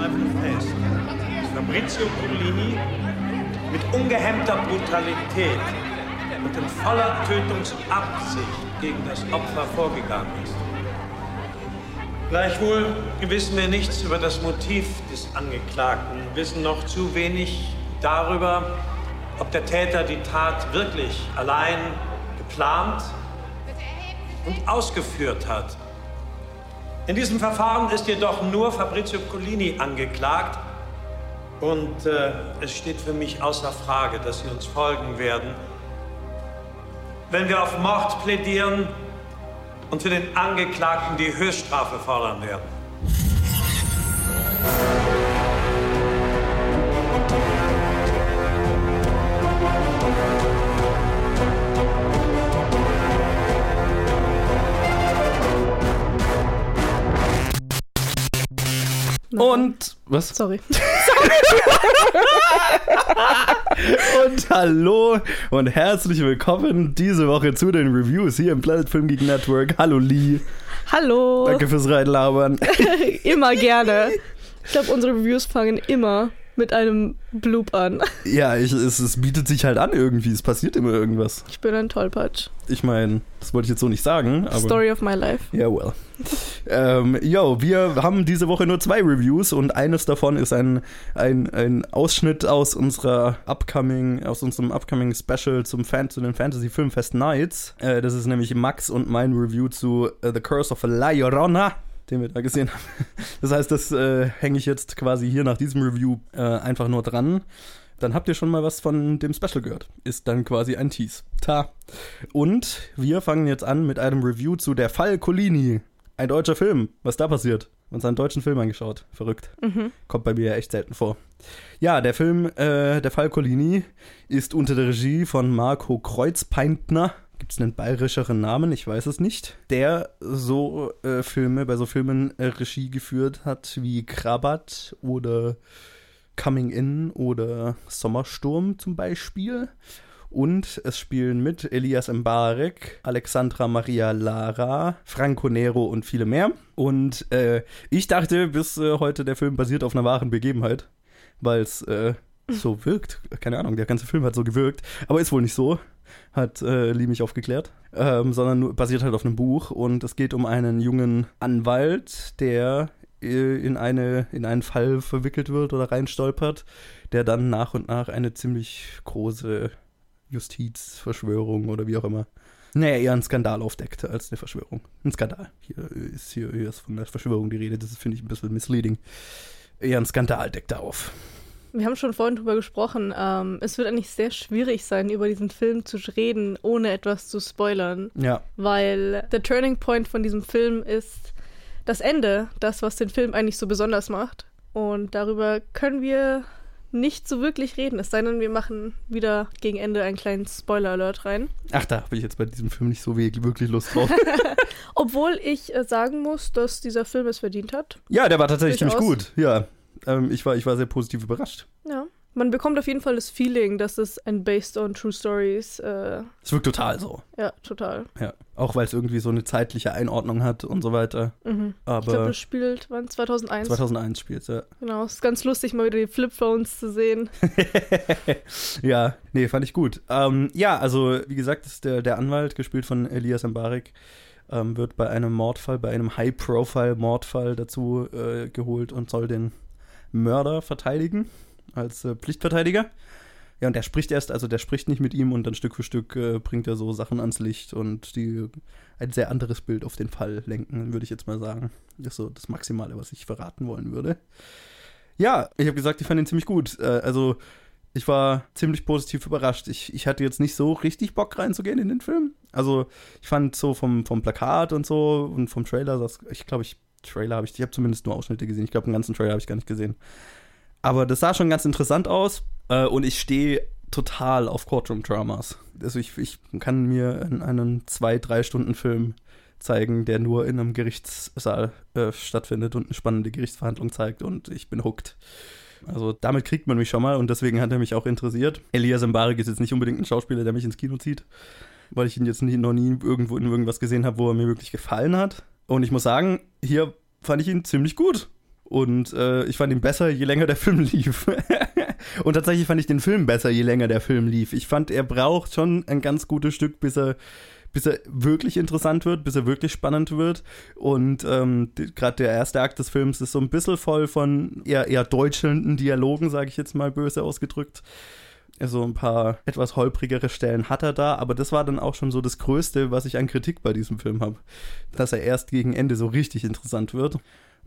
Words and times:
bezweifle 0.00 0.26
fest, 0.40 0.74
Fabrizio 1.54 2.06
Collini 2.20 2.78
mit 3.70 3.94
ungehemmter 3.94 4.56
Brutalität 4.56 5.60
und 6.42 6.56
in 6.56 6.68
voller 6.68 7.16
Tötungsabsicht 7.26 8.80
gegen 8.80 9.02
das 9.06 9.22
Opfer 9.32 9.64
vorgegangen 9.76 10.32
ist. 10.42 10.54
Gleichwohl 12.30 12.96
wissen 13.20 13.56
wir 13.56 13.68
nichts 13.68 14.02
über 14.02 14.18
das 14.18 14.40
Motiv 14.40 14.86
des 15.12 15.28
Angeklagten, 15.34 16.20
wissen 16.34 16.62
noch 16.62 16.86
zu 16.86 17.14
wenig 17.14 17.74
darüber, 18.00 18.78
ob 19.38 19.50
der 19.50 19.64
Täter 19.64 20.04
die 20.04 20.22
Tat 20.22 20.72
wirklich 20.72 21.20
allein 21.36 21.78
geplant 22.38 23.02
und 24.46 24.68
ausgeführt 24.68 25.46
hat. 25.46 25.76
In 27.10 27.16
diesem 27.16 27.40
Verfahren 27.40 27.90
ist 27.90 28.06
jedoch 28.06 28.40
nur 28.40 28.70
Fabrizio 28.70 29.18
Collini 29.18 29.74
angeklagt 29.80 30.60
und 31.60 32.06
äh, 32.06 32.30
es 32.60 32.70
steht 32.70 33.00
für 33.00 33.12
mich 33.12 33.42
außer 33.42 33.72
Frage, 33.72 34.20
dass 34.20 34.42
Sie 34.42 34.48
uns 34.48 34.64
folgen 34.64 35.18
werden, 35.18 35.56
wenn 37.32 37.48
wir 37.48 37.64
auf 37.64 37.76
Mord 37.80 38.22
plädieren 38.22 38.86
und 39.90 40.02
für 40.02 40.10
den 40.10 40.36
Angeklagten 40.36 41.16
die 41.16 41.36
Höchststrafe 41.36 41.98
fordern 41.98 42.42
werden. 42.42 42.62
Und 59.40 59.96
was? 60.04 60.28
Sorry. 60.36 60.60
Und 64.26 64.50
hallo 64.50 65.18
und 65.48 65.66
herzlich 65.68 66.20
willkommen 66.20 66.94
diese 66.94 67.26
Woche 67.26 67.54
zu 67.54 67.72
den 67.72 67.94
Reviews 67.94 68.36
hier 68.36 68.52
im 68.52 68.60
Planet 68.60 68.90
Film 68.90 69.08
Geek 69.08 69.22
Network. 69.22 69.76
Hallo 69.78 69.98
Lee. 69.98 70.40
Hallo. 70.92 71.46
Danke 71.46 71.68
fürs 71.68 71.88
Reinlabern. 71.88 72.58
immer 73.24 73.56
gerne. 73.56 74.10
Ich 74.62 74.72
glaube, 74.72 74.92
unsere 74.92 75.14
Reviews 75.14 75.46
fangen 75.46 75.78
immer 75.86 76.28
mit 76.60 76.72
einem 76.74 77.16
Bloop 77.32 77.74
an. 77.74 78.02
Ja, 78.24 78.54
ich, 78.54 78.70
es, 78.72 78.98
es 78.98 79.20
bietet 79.20 79.48
sich 79.48 79.64
halt 79.64 79.78
an 79.78 79.92
irgendwie. 79.92 80.30
Es 80.30 80.42
passiert 80.42 80.76
immer 80.76 80.92
irgendwas. 80.92 81.42
Ich 81.48 81.58
bin 81.58 81.74
ein 81.74 81.88
Tollpatsch. 81.88 82.48
Ich 82.68 82.84
meine, 82.84 83.22
das 83.40 83.54
wollte 83.54 83.64
ich 83.64 83.70
jetzt 83.70 83.80
so 83.80 83.88
nicht 83.88 84.02
sagen. 84.02 84.46
Story 84.58 84.90
of 84.90 85.00
my 85.00 85.14
life. 85.14 85.44
Ja, 85.56 85.68
yeah, 85.68 85.70
well. 85.70 85.92
ähm, 86.68 87.18
yo, 87.22 87.62
wir 87.62 87.96
haben 87.96 88.26
diese 88.26 88.46
Woche 88.46 88.66
nur 88.66 88.78
zwei 88.78 89.00
Reviews 89.00 89.54
und 89.54 89.74
eines 89.74 90.04
davon 90.04 90.36
ist 90.36 90.52
ein, 90.52 90.82
ein, 91.14 91.48
ein 91.50 91.84
Ausschnitt 91.92 92.44
aus 92.44 92.74
unserer 92.74 93.38
upcoming, 93.46 94.24
aus 94.24 94.42
unserem 94.42 94.70
upcoming 94.70 95.14
Special 95.14 95.64
zum 95.64 95.84
Fan, 95.84 96.10
zu 96.10 96.20
den 96.20 96.34
Fantasy 96.34 96.68
Filmfest 96.68 97.14
Nights. 97.14 97.74
Äh, 97.78 98.02
das 98.02 98.12
ist 98.12 98.26
nämlich 98.26 98.54
Max 98.54 98.90
und 98.90 99.08
mein 99.08 99.32
Review 99.32 99.68
zu 99.68 100.10
uh, 100.24 100.32
The 100.32 100.40
Curse 100.40 100.72
of 100.72 100.82
La 100.82 101.10
Llorona 101.10 101.74
den 102.10 102.20
wir 102.20 102.28
da 102.28 102.40
gesehen 102.40 102.70
haben. 102.70 102.82
Das 103.40 103.52
heißt, 103.52 103.70
das 103.70 103.92
äh, 103.92 104.26
hänge 104.26 104.58
ich 104.58 104.66
jetzt 104.66 104.96
quasi 104.96 105.30
hier 105.30 105.44
nach 105.44 105.56
diesem 105.56 105.82
Review 105.82 106.18
äh, 106.32 106.40
einfach 106.40 106.88
nur 106.88 107.02
dran. 107.02 107.42
Dann 107.98 108.14
habt 108.14 108.28
ihr 108.28 108.34
schon 108.34 108.48
mal 108.48 108.62
was 108.62 108.80
von 108.80 109.18
dem 109.18 109.34
Special 109.34 109.60
gehört. 109.60 109.88
Ist 110.04 110.26
dann 110.26 110.44
quasi 110.44 110.76
ein 110.76 110.90
Tease. 110.90 111.22
Ta. 111.40 111.72
Und 112.32 112.80
wir 112.96 113.20
fangen 113.20 113.46
jetzt 113.46 113.62
an 113.62 113.86
mit 113.86 113.98
einem 113.98 114.22
Review 114.22 114.56
zu 114.56 114.74
Der 114.74 114.88
Fall 114.88 115.18
Colini. 115.18 115.80
Ein 116.16 116.28
deutscher 116.28 116.56
Film. 116.56 116.88
Was 117.02 117.16
da 117.16 117.28
passiert? 117.28 117.70
Uns 117.90 118.04
einen 118.04 118.16
deutschen 118.16 118.40
Film 118.40 118.58
angeschaut. 118.58 119.04
Verrückt. 119.12 119.50
Mhm. 119.60 119.92
Kommt 120.08 120.24
bei 120.24 120.32
mir 120.32 120.46
ja 120.46 120.54
echt 120.54 120.72
selten 120.72 120.94
vor. 120.94 121.16
Ja, 121.78 122.00
der 122.00 122.14
Film 122.14 122.46
äh, 122.56 123.00
Der 123.00 123.10
Fall 123.10 123.28
Colini 123.28 123.84
ist 124.28 124.54
unter 124.54 124.74
der 124.74 124.88
Regie 124.88 125.26
von 125.26 125.50
Marco 125.50 125.98
Kreuzpeintner 125.98 127.12
gibt 127.40 127.52
es 127.52 127.60
einen 127.60 127.74
bayerischeren 127.74 128.40
Namen, 128.40 128.70
ich 128.70 128.86
weiß 128.86 129.06
es 129.06 129.18
nicht, 129.18 129.56
der 129.70 130.10
so 130.20 130.92
äh, 131.02 131.22
Filme, 131.22 131.66
bei 131.66 131.76
so 131.76 131.86
Filmen 131.86 132.38
äh, 132.38 132.44
Regie 132.44 132.90
geführt 132.90 133.44
hat 133.44 133.78
wie 133.82 134.04
Krabat 134.04 134.94
oder 135.00 135.56
Coming 136.36 136.70
In 136.70 137.10
oder 137.10 137.76
Sommersturm 137.88 138.78
zum 138.78 138.94
Beispiel. 138.94 139.68
Und 140.28 140.80
es 140.84 140.98
spielen 140.98 141.42
mit 141.42 141.72
Elias 141.72 142.06
Mbarek, 142.06 143.00
Alexandra 143.02 143.66
Maria 143.66 144.12
Lara, 144.12 144.96
Franco 145.04 145.48
Nero 145.48 145.86
und 145.86 146.04
viele 146.04 146.26
mehr. 146.26 146.52
Und 146.76 147.26
äh, 147.32 147.64
ich 147.88 148.06
dachte, 148.06 148.48
bis 148.48 148.76
äh, 148.76 148.98
heute 148.98 149.24
der 149.24 149.34
Film 149.34 149.56
basiert 149.56 149.82
auf 149.82 149.96
einer 149.96 150.04
wahren 150.04 150.30
Begebenheit, 150.30 150.88
weil 151.40 151.62
es 151.62 151.82
äh, 151.82 152.14
so 152.48 152.84
wirkt. 152.84 153.22
Keine 153.40 153.58
Ahnung, 153.58 153.76
der 153.76 153.86
ganze 153.86 154.06
Film 154.06 154.24
hat 154.24 154.34
so 154.34 154.44
gewirkt, 154.44 154.82
aber 155.08 155.20
ist 155.20 155.32
wohl 155.32 155.42
nicht 155.42 155.54
so 155.54 155.80
hat 156.32 156.62
äh, 156.62 156.92
Lee 156.92 157.06
mich 157.06 157.22
aufgeklärt, 157.22 157.72
ähm, 157.94 158.32
sondern 158.32 158.74
basiert 158.74 159.02
halt 159.02 159.14
auf 159.14 159.24
einem 159.24 159.36
Buch 159.36 159.70
und 159.70 160.04
es 160.04 160.16
geht 160.16 160.34
um 160.34 160.46
einen 160.46 160.80
jungen 160.80 161.26
Anwalt, 161.38 162.40
der 162.40 162.90
äh, 163.22 163.56
in, 163.56 163.76
eine, 163.76 164.26
in 164.32 164.44
einen 164.44 164.62
Fall 164.62 165.00
verwickelt 165.00 165.48
wird 165.50 165.72
oder 165.72 165.90
reinstolpert, 165.90 166.64
der 167.12 167.24
dann 167.24 167.50
nach 167.50 167.74
und 167.74 167.88
nach 167.88 168.08
eine 168.08 168.34
ziemlich 168.34 169.00
große 169.04 169.70
Justizverschwörung 170.28 171.68
oder 171.68 171.86
wie 171.86 171.96
auch 171.96 172.04
immer 172.04 172.26
naja, 172.74 172.96
eher 172.96 173.12
einen 173.12 173.22
Skandal 173.22 173.62
aufdeckt 173.62 174.04
als 174.04 174.30
eine 174.30 174.36
Verschwörung. 174.36 174.80
Ein 175.04 175.12
Skandal. 175.12 175.50
Hier 175.60 175.90
ist, 175.90 176.32
hier, 176.32 176.50
hier 176.52 176.68
ist 176.68 176.80
von 176.80 176.96
der 176.96 177.06
Verschwörung 177.06 177.50
die 177.50 177.56
Rede. 177.56 177.78
Das 177.78 177.96
finde 177.96 178.16
ich 178.16 178.22
ein 178.22 178.28
bisschen 178.28 178.52
misleading. 178.52 178.98
Eher 179.80 179.98
ein 179.98 180.06
Skandal 180.06 180.50
deckt 180.50 180.72
er 180.72 180.80
auf. 180.80 181.12
Wir 181.72 181.86
haben 181.86 181.96
schon 181.96 182.12
vorhin 182.12 182.36
drüber 182.36 182.54
gesprochen. 182.54 183.14
Ähm, 183.16 183.58
es 183.60 183.78
wird 183.78 183.88
eigentlich 183.88 184.10
sehr 184.10 184.30
schwierig 184.30 184.84
sein, 184.84 185.10
über 185.10 185.28
diesen 185.28 185.50
Film 185.50 185.84
zu 185.84 185.98
reden, 186.16 186.58
ohne 186.62 186.90
etwas 186.90 187.28
zu 187.28 187.40
spoilern. 187.40 188.10
Ja. 188.14 188.42
Weil 188.56 189.26
der 189.32 189.42
Turning 189.42 189.76
Point 189.76 190.08
von 190.08 190.22
diesem 190.22 190.42
Film 190.42 190.82
ist 190.82 191.32
das 191.84 192.00
Ende, 192.00 192.48
das, 192.60 192.82
was 192.82 192.96
den 192.96 193.08
Film 193.08 193.34
eigentlich 193.34 193.56
so 193.56 193.66
besonders 193.66 194.08
macht. 194.08 194.46
Und 194.72 195.14
darüber 195.14 195.60
können 195.72 196.02
wir 196.02 196.44
nicht 196.92 197.28
so 197.28 197.40
wirklich 197.40 197.76
reden, 197.76 198.00
es 198.00 198.10
sei 198.10 198.20
denn, 198.22 198.40
wir 198.40 198.50
machen 198.50 198.94
wieder 199.08 199.48
gegen 199.60 199.78
Ende 199.78 200.02
einen 200.02 200.16
kleinen 200.16 200.46
Spoiler-Alert 200.46 201.24
rein. 201.24 201.48
Ach, 201.70 201.84
da 201.84 202.02
habe 202.02 202.16
ich 202.16 202.22
jetzt 202.22 202.36
bei 202.36 202.46
diesem 202.46 202.70
Film 202.70 202.90
nicht 202.90 203.02
so 203.02 203.16
wirklich 203.16 203.70
Lust 203.70 203.94
drauf. 203.94 204.10
Obwohl 204.96 205.38
ich 205.42 205.72
äh, 205.74 205.84
sagen 205.84 206.20
muss, 206.20 206.50
dass 206.50 206.80
dieser 206.80 207.04
Film 207.04 207.28
es 207.28 207.38
verdient 207.38 207.72
hat. 207.72 207.98
Ja, 208.08 208.28
der 208.28 208.40
war 208.40 208.48
tatsächlich 208.48 208.78
ziemlich 208.78 208.96
gut, 208.96 209.32
ja 209.36 209.66
ähm, 210.06 210.30
ich, 210.30 210.44
war, 210.46 210.56
ich 210.56 210.66
war 210.66 210.76
sehr 210.76 210.86
positiv 210.86 211.24
überrascht. 211.24 211.66
Ja. 211.88 212.06
Man 212.32 212.52
bekommt 212.52 212.78
auf 212.78 212.86
jeden 212.86 213.00
Fall 213.00 213.16
das 213.16 213.28
Feeling, 213.28 213.76
dass 213.76 213.98
es 213.98 214.18
ein 214.18 214.44
Based 214.44 214.76
on 214.76 214.94
True 214.94 215.12
Stories. 215.12 215.80
Äh, 215.80 216.22
es 216.42 216.52
wirkt 216.52 216.64
total 216.64 217.00
so. 217.00 217.22
Ja, 217.36 217.52
total. 217.64 218.04
Ja, 218.20 218.34
auch 218.54 218.76
weil 218.76 218.84
es 218.84 218.92
irgendwie 218.92 219.18
so 219.18 219.30
eine 219.30 219.42
zeitliche 219.42 219.92
Einordnung 219.92 220.44
hat 220.44 220.62
und 220.62 220.80
so 220.80 220.92
weiter. 220.92 221.32
Mhm. 221.44 221.74
Aber 221.84 221.98
ich 221.98 222.12
glaube, 222.12 222.26
das 222.28 222.36
spielt, 222.36 222.86
wann? 222.88 223.08
2001? 223.08 223.66
2001 223.66 224.20
spielt 224.20 224.46
ja. 224.46 224.62
Genau, 224.78 225.04
es 225.04 225.14
ist 225.14 225.22
ganz 225.22 225.42
lustig, 225.42 225.74
mal 225.74 225.86
wieder 225.86 225.98
die 225.98 226.06
Flipphones 226.06 226.78
zu 226.78 226.92
sehen. 226.92 227.30
ja, 228.82 229.16
nee, 229.32 229.48
fand 229.48 229.64
ich 229.64 229.72
gut. 229.72 230.00
Ähm, 230.08 230.50
ja, 230.54 230.78
also, 230.78 231.18
wie 231.26 231.34
gesagt, 231.34 231.66
ist 231.66 231.84
der, 231.84 232.00
der 232.00 232.16
Anwalt, 232.16 232.54
gespielt 232.54 232.86
von 232.86 233.10
Elias 233.10 233.42
Mbarek, 233.42 233.92
ähm, 234.50 234.76
wird 234.76 234.96
bei 234.96 235.10
einem 235.10 235.32
Mordfall, 235.32 235.80
bei 235.80 235.90
einem 235.90 236.16
High-Profile-Mordfall 236.16 237.56
dazu 237.56 238.08
äh, 238.12 238.50
geholt 238.50 238.92
und 238.92 239.10
soll 239.10 239.26
den 239.26 239.50
Mörder 240.12 240.62
verteidigen, 240.62 241.28
als 241.74 242.04
äh, 242.04 242.16
Pflichtverteidiger. 242.16 242.90
Ja, 243.60 243.66
und 243.66 243.76
der 243.76 243.82
spricht 243.82 244.10
erst, 244.10 244.30
also 244.30 244.48
der 244.48 244.58
spricht 244.58 244.88
nicht 244.88 245.00
mit 245.00 245.12
ihm 245.12 245.32
und 245.32 245.44
dann 245.46 245.54
Stück 245.54 245.74
für 245.74 245.82
Stück 245.82 246.16
äh, 246.16 246.38
bringt 246.38 246.66
er 246.66 246.76
so 246.76 246.92
Sachen 246.92 247.20
ans 247.20 247.40
Licht 247.40 247.74
und 247.74 248.16
die 248.16 248.48
ein 248.98 249.12
sehr 249.12 249.30
anderes 249.30 249.60
Bild 249.60 249.84
auf 249.84 249.96
den 249.96 250.08
Fall 250.08 250.42
lenken, 250.46 250.92
würde 250.94 251.04
ich 251.04 251.10
jetzt 251.10 251.26
mal 251.26 251.38
sagen. 251.38 251.70
Das 251.98 252.14
ist 252.14 252.16
so 252.16 252.30
das 252.30 252.48
Maximale, 252.48 252.96
was 252.96 253.12
ich 253.12 253.26
verraten 253.26 253.66
wollen 253.66 253.92
würde. 253.92 254.16
Ja, 255.18 255.50
ich 255.58 255.66
habe 255.66 255.74
gesagt, 255.74 256.00
ich 256.00 256.06
fand 256.06 256.18
ihn 256.18 256.26
ziemlich 256.26 256.46
gut. 256.46 256.78
Äh, 256.80 256.86
also 256.86 257.36
ich 257.92 258.08
war 258.08 258.46
ziemlich 258.54 258.86
positiv 258.86 259.26
überrascht. 259.26 259.68
Ich, 259.68 259.92
ich 259.92 260.06
hatte 260.06 260.24
jetzt 260.24 260.40
nicht 260.40 260.54
so 260.54 260.72
richtig 260.72 261.14
Bock 261.14 261.38
reinzugehen 261.38 261.78
in 261.78 261.88
den 261.88 262.00
Film. 262.00 262.34
Also 262.52 262.86
ich 263.20 263.28
fand 263.28 263.56
so 263.56 263.74
vom, 263.74 264.06
vom 264.06 264.22
Plakat 264.22 264.72
und 264.72 264.86
so 264.86 265.30
und 265.34 265.48
vom 265.48 265.64
Trailer, 265.64 265.98
das, 265.98 266.18
ich 266.30 266.46
glaube, 266.46 266.62
ich 266.62 266.76
Trailer 267.02 267.36
habe 267.36 267.46
ich, 267.46 267.54
ich 267.54 267.62
habe 267.62 267.70
zumindest 267.70 268.06
nur 268.06 268.14
Ausschnitte 268.14 268.46
gesehen. 268.46 268.64
Ich 268.64 268.70
glaube, 268.70 268.86
den 268.86 268.92
ganzen 268.92 269.14
Trailer 269.14 269.30
habe 269.30 269.40
ich 269.40 269.46
gar 269.46 269.56
nicht 269.56 269.66
gesehen. 269.66 269.96
Aber 270.82 271.06
das 271.06 271.20
sah 271.20 271.34
schon 271.34 271.50
ganz 271.50 271.64
interessant 271.64 272.08
aus 272.08 272.42
äh, 272.68 272.86
und 272.86 273.04
ich 273.04 273.20
stehe 273.20 273.62
total 273.90 274.48
auf 274.48 274.66
Courtroom-Dramas. 274.66 275.58
Also 275.82 275.98
ich, 275.98 276.16
ich 276.18 276.38
kann 276.58 276.86
mir 276.86 277.22
einen 277.22 277.86
zwei, 277.86 278.18
drei 278.18 278.42
Stunden 278.42 278.74
Film 278.74 279.14
zeigen, 279.58 280.04
der 280.04 280.18
nur 280.18 280.46
in 280.46 280.58
einem 280.58 280.72
Gerichtssaal 280.72 281.72
äh, 281.94 282.12
stattfindet 282.12 282.74
und 282.76 282.86
eine 282.86 282.94
spannende 282.94 283.30
Gerichtsverhandlung 283.30 283.92
zeigt 283.92 284.22
und 284.22 284.48
ich 284.48 284.68
bin 284.68 284.84
hooked. 284.84 285.16
Also 285.86 286.12
damit 286.12 286.44
kriegt 286.44 286.66
man 286.66 286.76
mich 286.76 286.90
schon 286.90 287.02
mal 287.02 287.16
und 287.16 287.30
deswegen 287.30 287.60
hat 287.60 287.72
er 287.72 287.78
mich 287.78 287.94
auch 287.94 288.06
interessiert. 288.06 288.60
Elias 288.72 289.06
Mbarek 289.06 289.38
ist 289.38 289.48
jetzt 289.48 289.60
nicht 289.60 289.72
unbedingt 289.72 289.98
ein 289.98 290.04
Schauspieler, 290.04 290.44
der 290.44 290.52
mich 290.52 290.64
ins 290.64 290.76
Kino 290.76 290.96
zieht, 290.96 291.24
weil 291.90 292.06
ich 292.06 292.16
ihn 292.16 292.26
jetzt 292.26 292.42
nie, 292.42 292.56
noch 292.56 292.72
nie 292.72 292.96
irgendwo 293.02 293.36
in 293.36 293.44
irgendwas 293.44 293.80
gesehen 293.80 294.04
habe, 294.04 294.18
wo 294.18 294.28
er 294.28 294.34
mir 294.34 294.46
wirklich 294.46 294.72
gefallen 294.72 295.16
hat. 295.16 295.42
Und 295.70 295.84
ich 295.84 295.92
muss 295.92 296.02
sagen, 296.02 296.40
hier 296.64 296.94
fand 297.22 297.40
ich 297.40 297.46
ihn 297.46 297.64
ziemlich 297.64 297.94
gut. 297.94 298.28
Und 298.64 299.12
äh, 299.12 299.44
ich 299.44 299.56
fand 299.56 299.72
ihn 299.72 299.80
besser, 299.80 300.08
je 300.08 300.24
länger 300.24 300.46
der 300.46 300.56
Film 300.64 300.80
lief. 300.80 301.28
und 302.24 302.34
tatsächlich 302.34 302.66
fand 302.66 302.80
ich 302.80 302.88
den 302.88 302.98
Film 302.98 303.24
besser, 303.24 303.50
je 303.50 303.62
länger 303.62 303.86
der 303.86 304.00
Film 304.00 304.26
lief. 304.26 304.52
Ich 304.52 304.66
fand, 304.66 304.90
er 304.90 305.04
braucht 305.04 305.54
schon 305.54 305.84
ein 305.86 306.00
ganz 306.00 306.26
gutes 306.26 306.56
Stück, 306.56 306.80
bis 306.80 306.96
er 306.96 307.14
bis 307.72 307.86
er 307.86 308.00
wirklich 308.08 308.56
interessant 308.56 309.04
wird, 309.04 309.22
bis 309.22 309.36
er 309.36 309.46
wirklich 309.46 309.70
spannend 309.70 310.10
wird. 310.10 310.42
Und 310.74 311.24
ähm, 311.24 311.70
gerade 311.94 312.16
der 312.16 312.32
erste 312.32 312.60
Akt 312.60 312.80
des 312.80 312.88
Films 312.88 313.20
ist 313.20 313.30
so 313.30 313.38
ein 313.38 313.48
bisschen 313.48 313.76
voll 313.76 314.08
von 314.08 314.62
eher, 314.64 314.88
eher 314.88 315.04
deutschelnden 315.04 315.76
Dialogen, 315.76 316.30
sage 316.30 316.48
ich 316.48 316.56
jetzt 316.56 316.74
mal 316.74 316.90
böse 316.90 317.22
ausgedrückt. 317.22 317.84
Also 318.60 318.84
ein 318.84 318.94
paar 318.94 319.38
etwas 319.46 319.74
holprigere 319.74 320.28
Stellen 320.28 320.68
hat 320.68 320.82
er 320.82 320.92
da, 320.92 321.16
aber 321.16 321.34
das 321.34 321.50
war 321.50 321.64
dann 321.64 321.78
auch 321.78 321.94
schon 321.94 322.10
so 322.10 322.20
das 322.20 322.38
Größte, 322.38 322.90
was 322.90 323.06
ich 323.06 323.16
an 323.16 323.26
Kritik 323.26 323.62
bei 323.62 323.72
diesem 323.72 323.98
Film 323.98 324.20
habe. 324.20 324.36
Dass 324.92 325.12
er 325.12 325.22
erst 325.22 325.50
gegen 325.50 325.72
Ende 325.72 325.96
so 325.96 326.06
richtig 326.06 326.44
interessant 326.44 326.92
wird. 326.92 327.16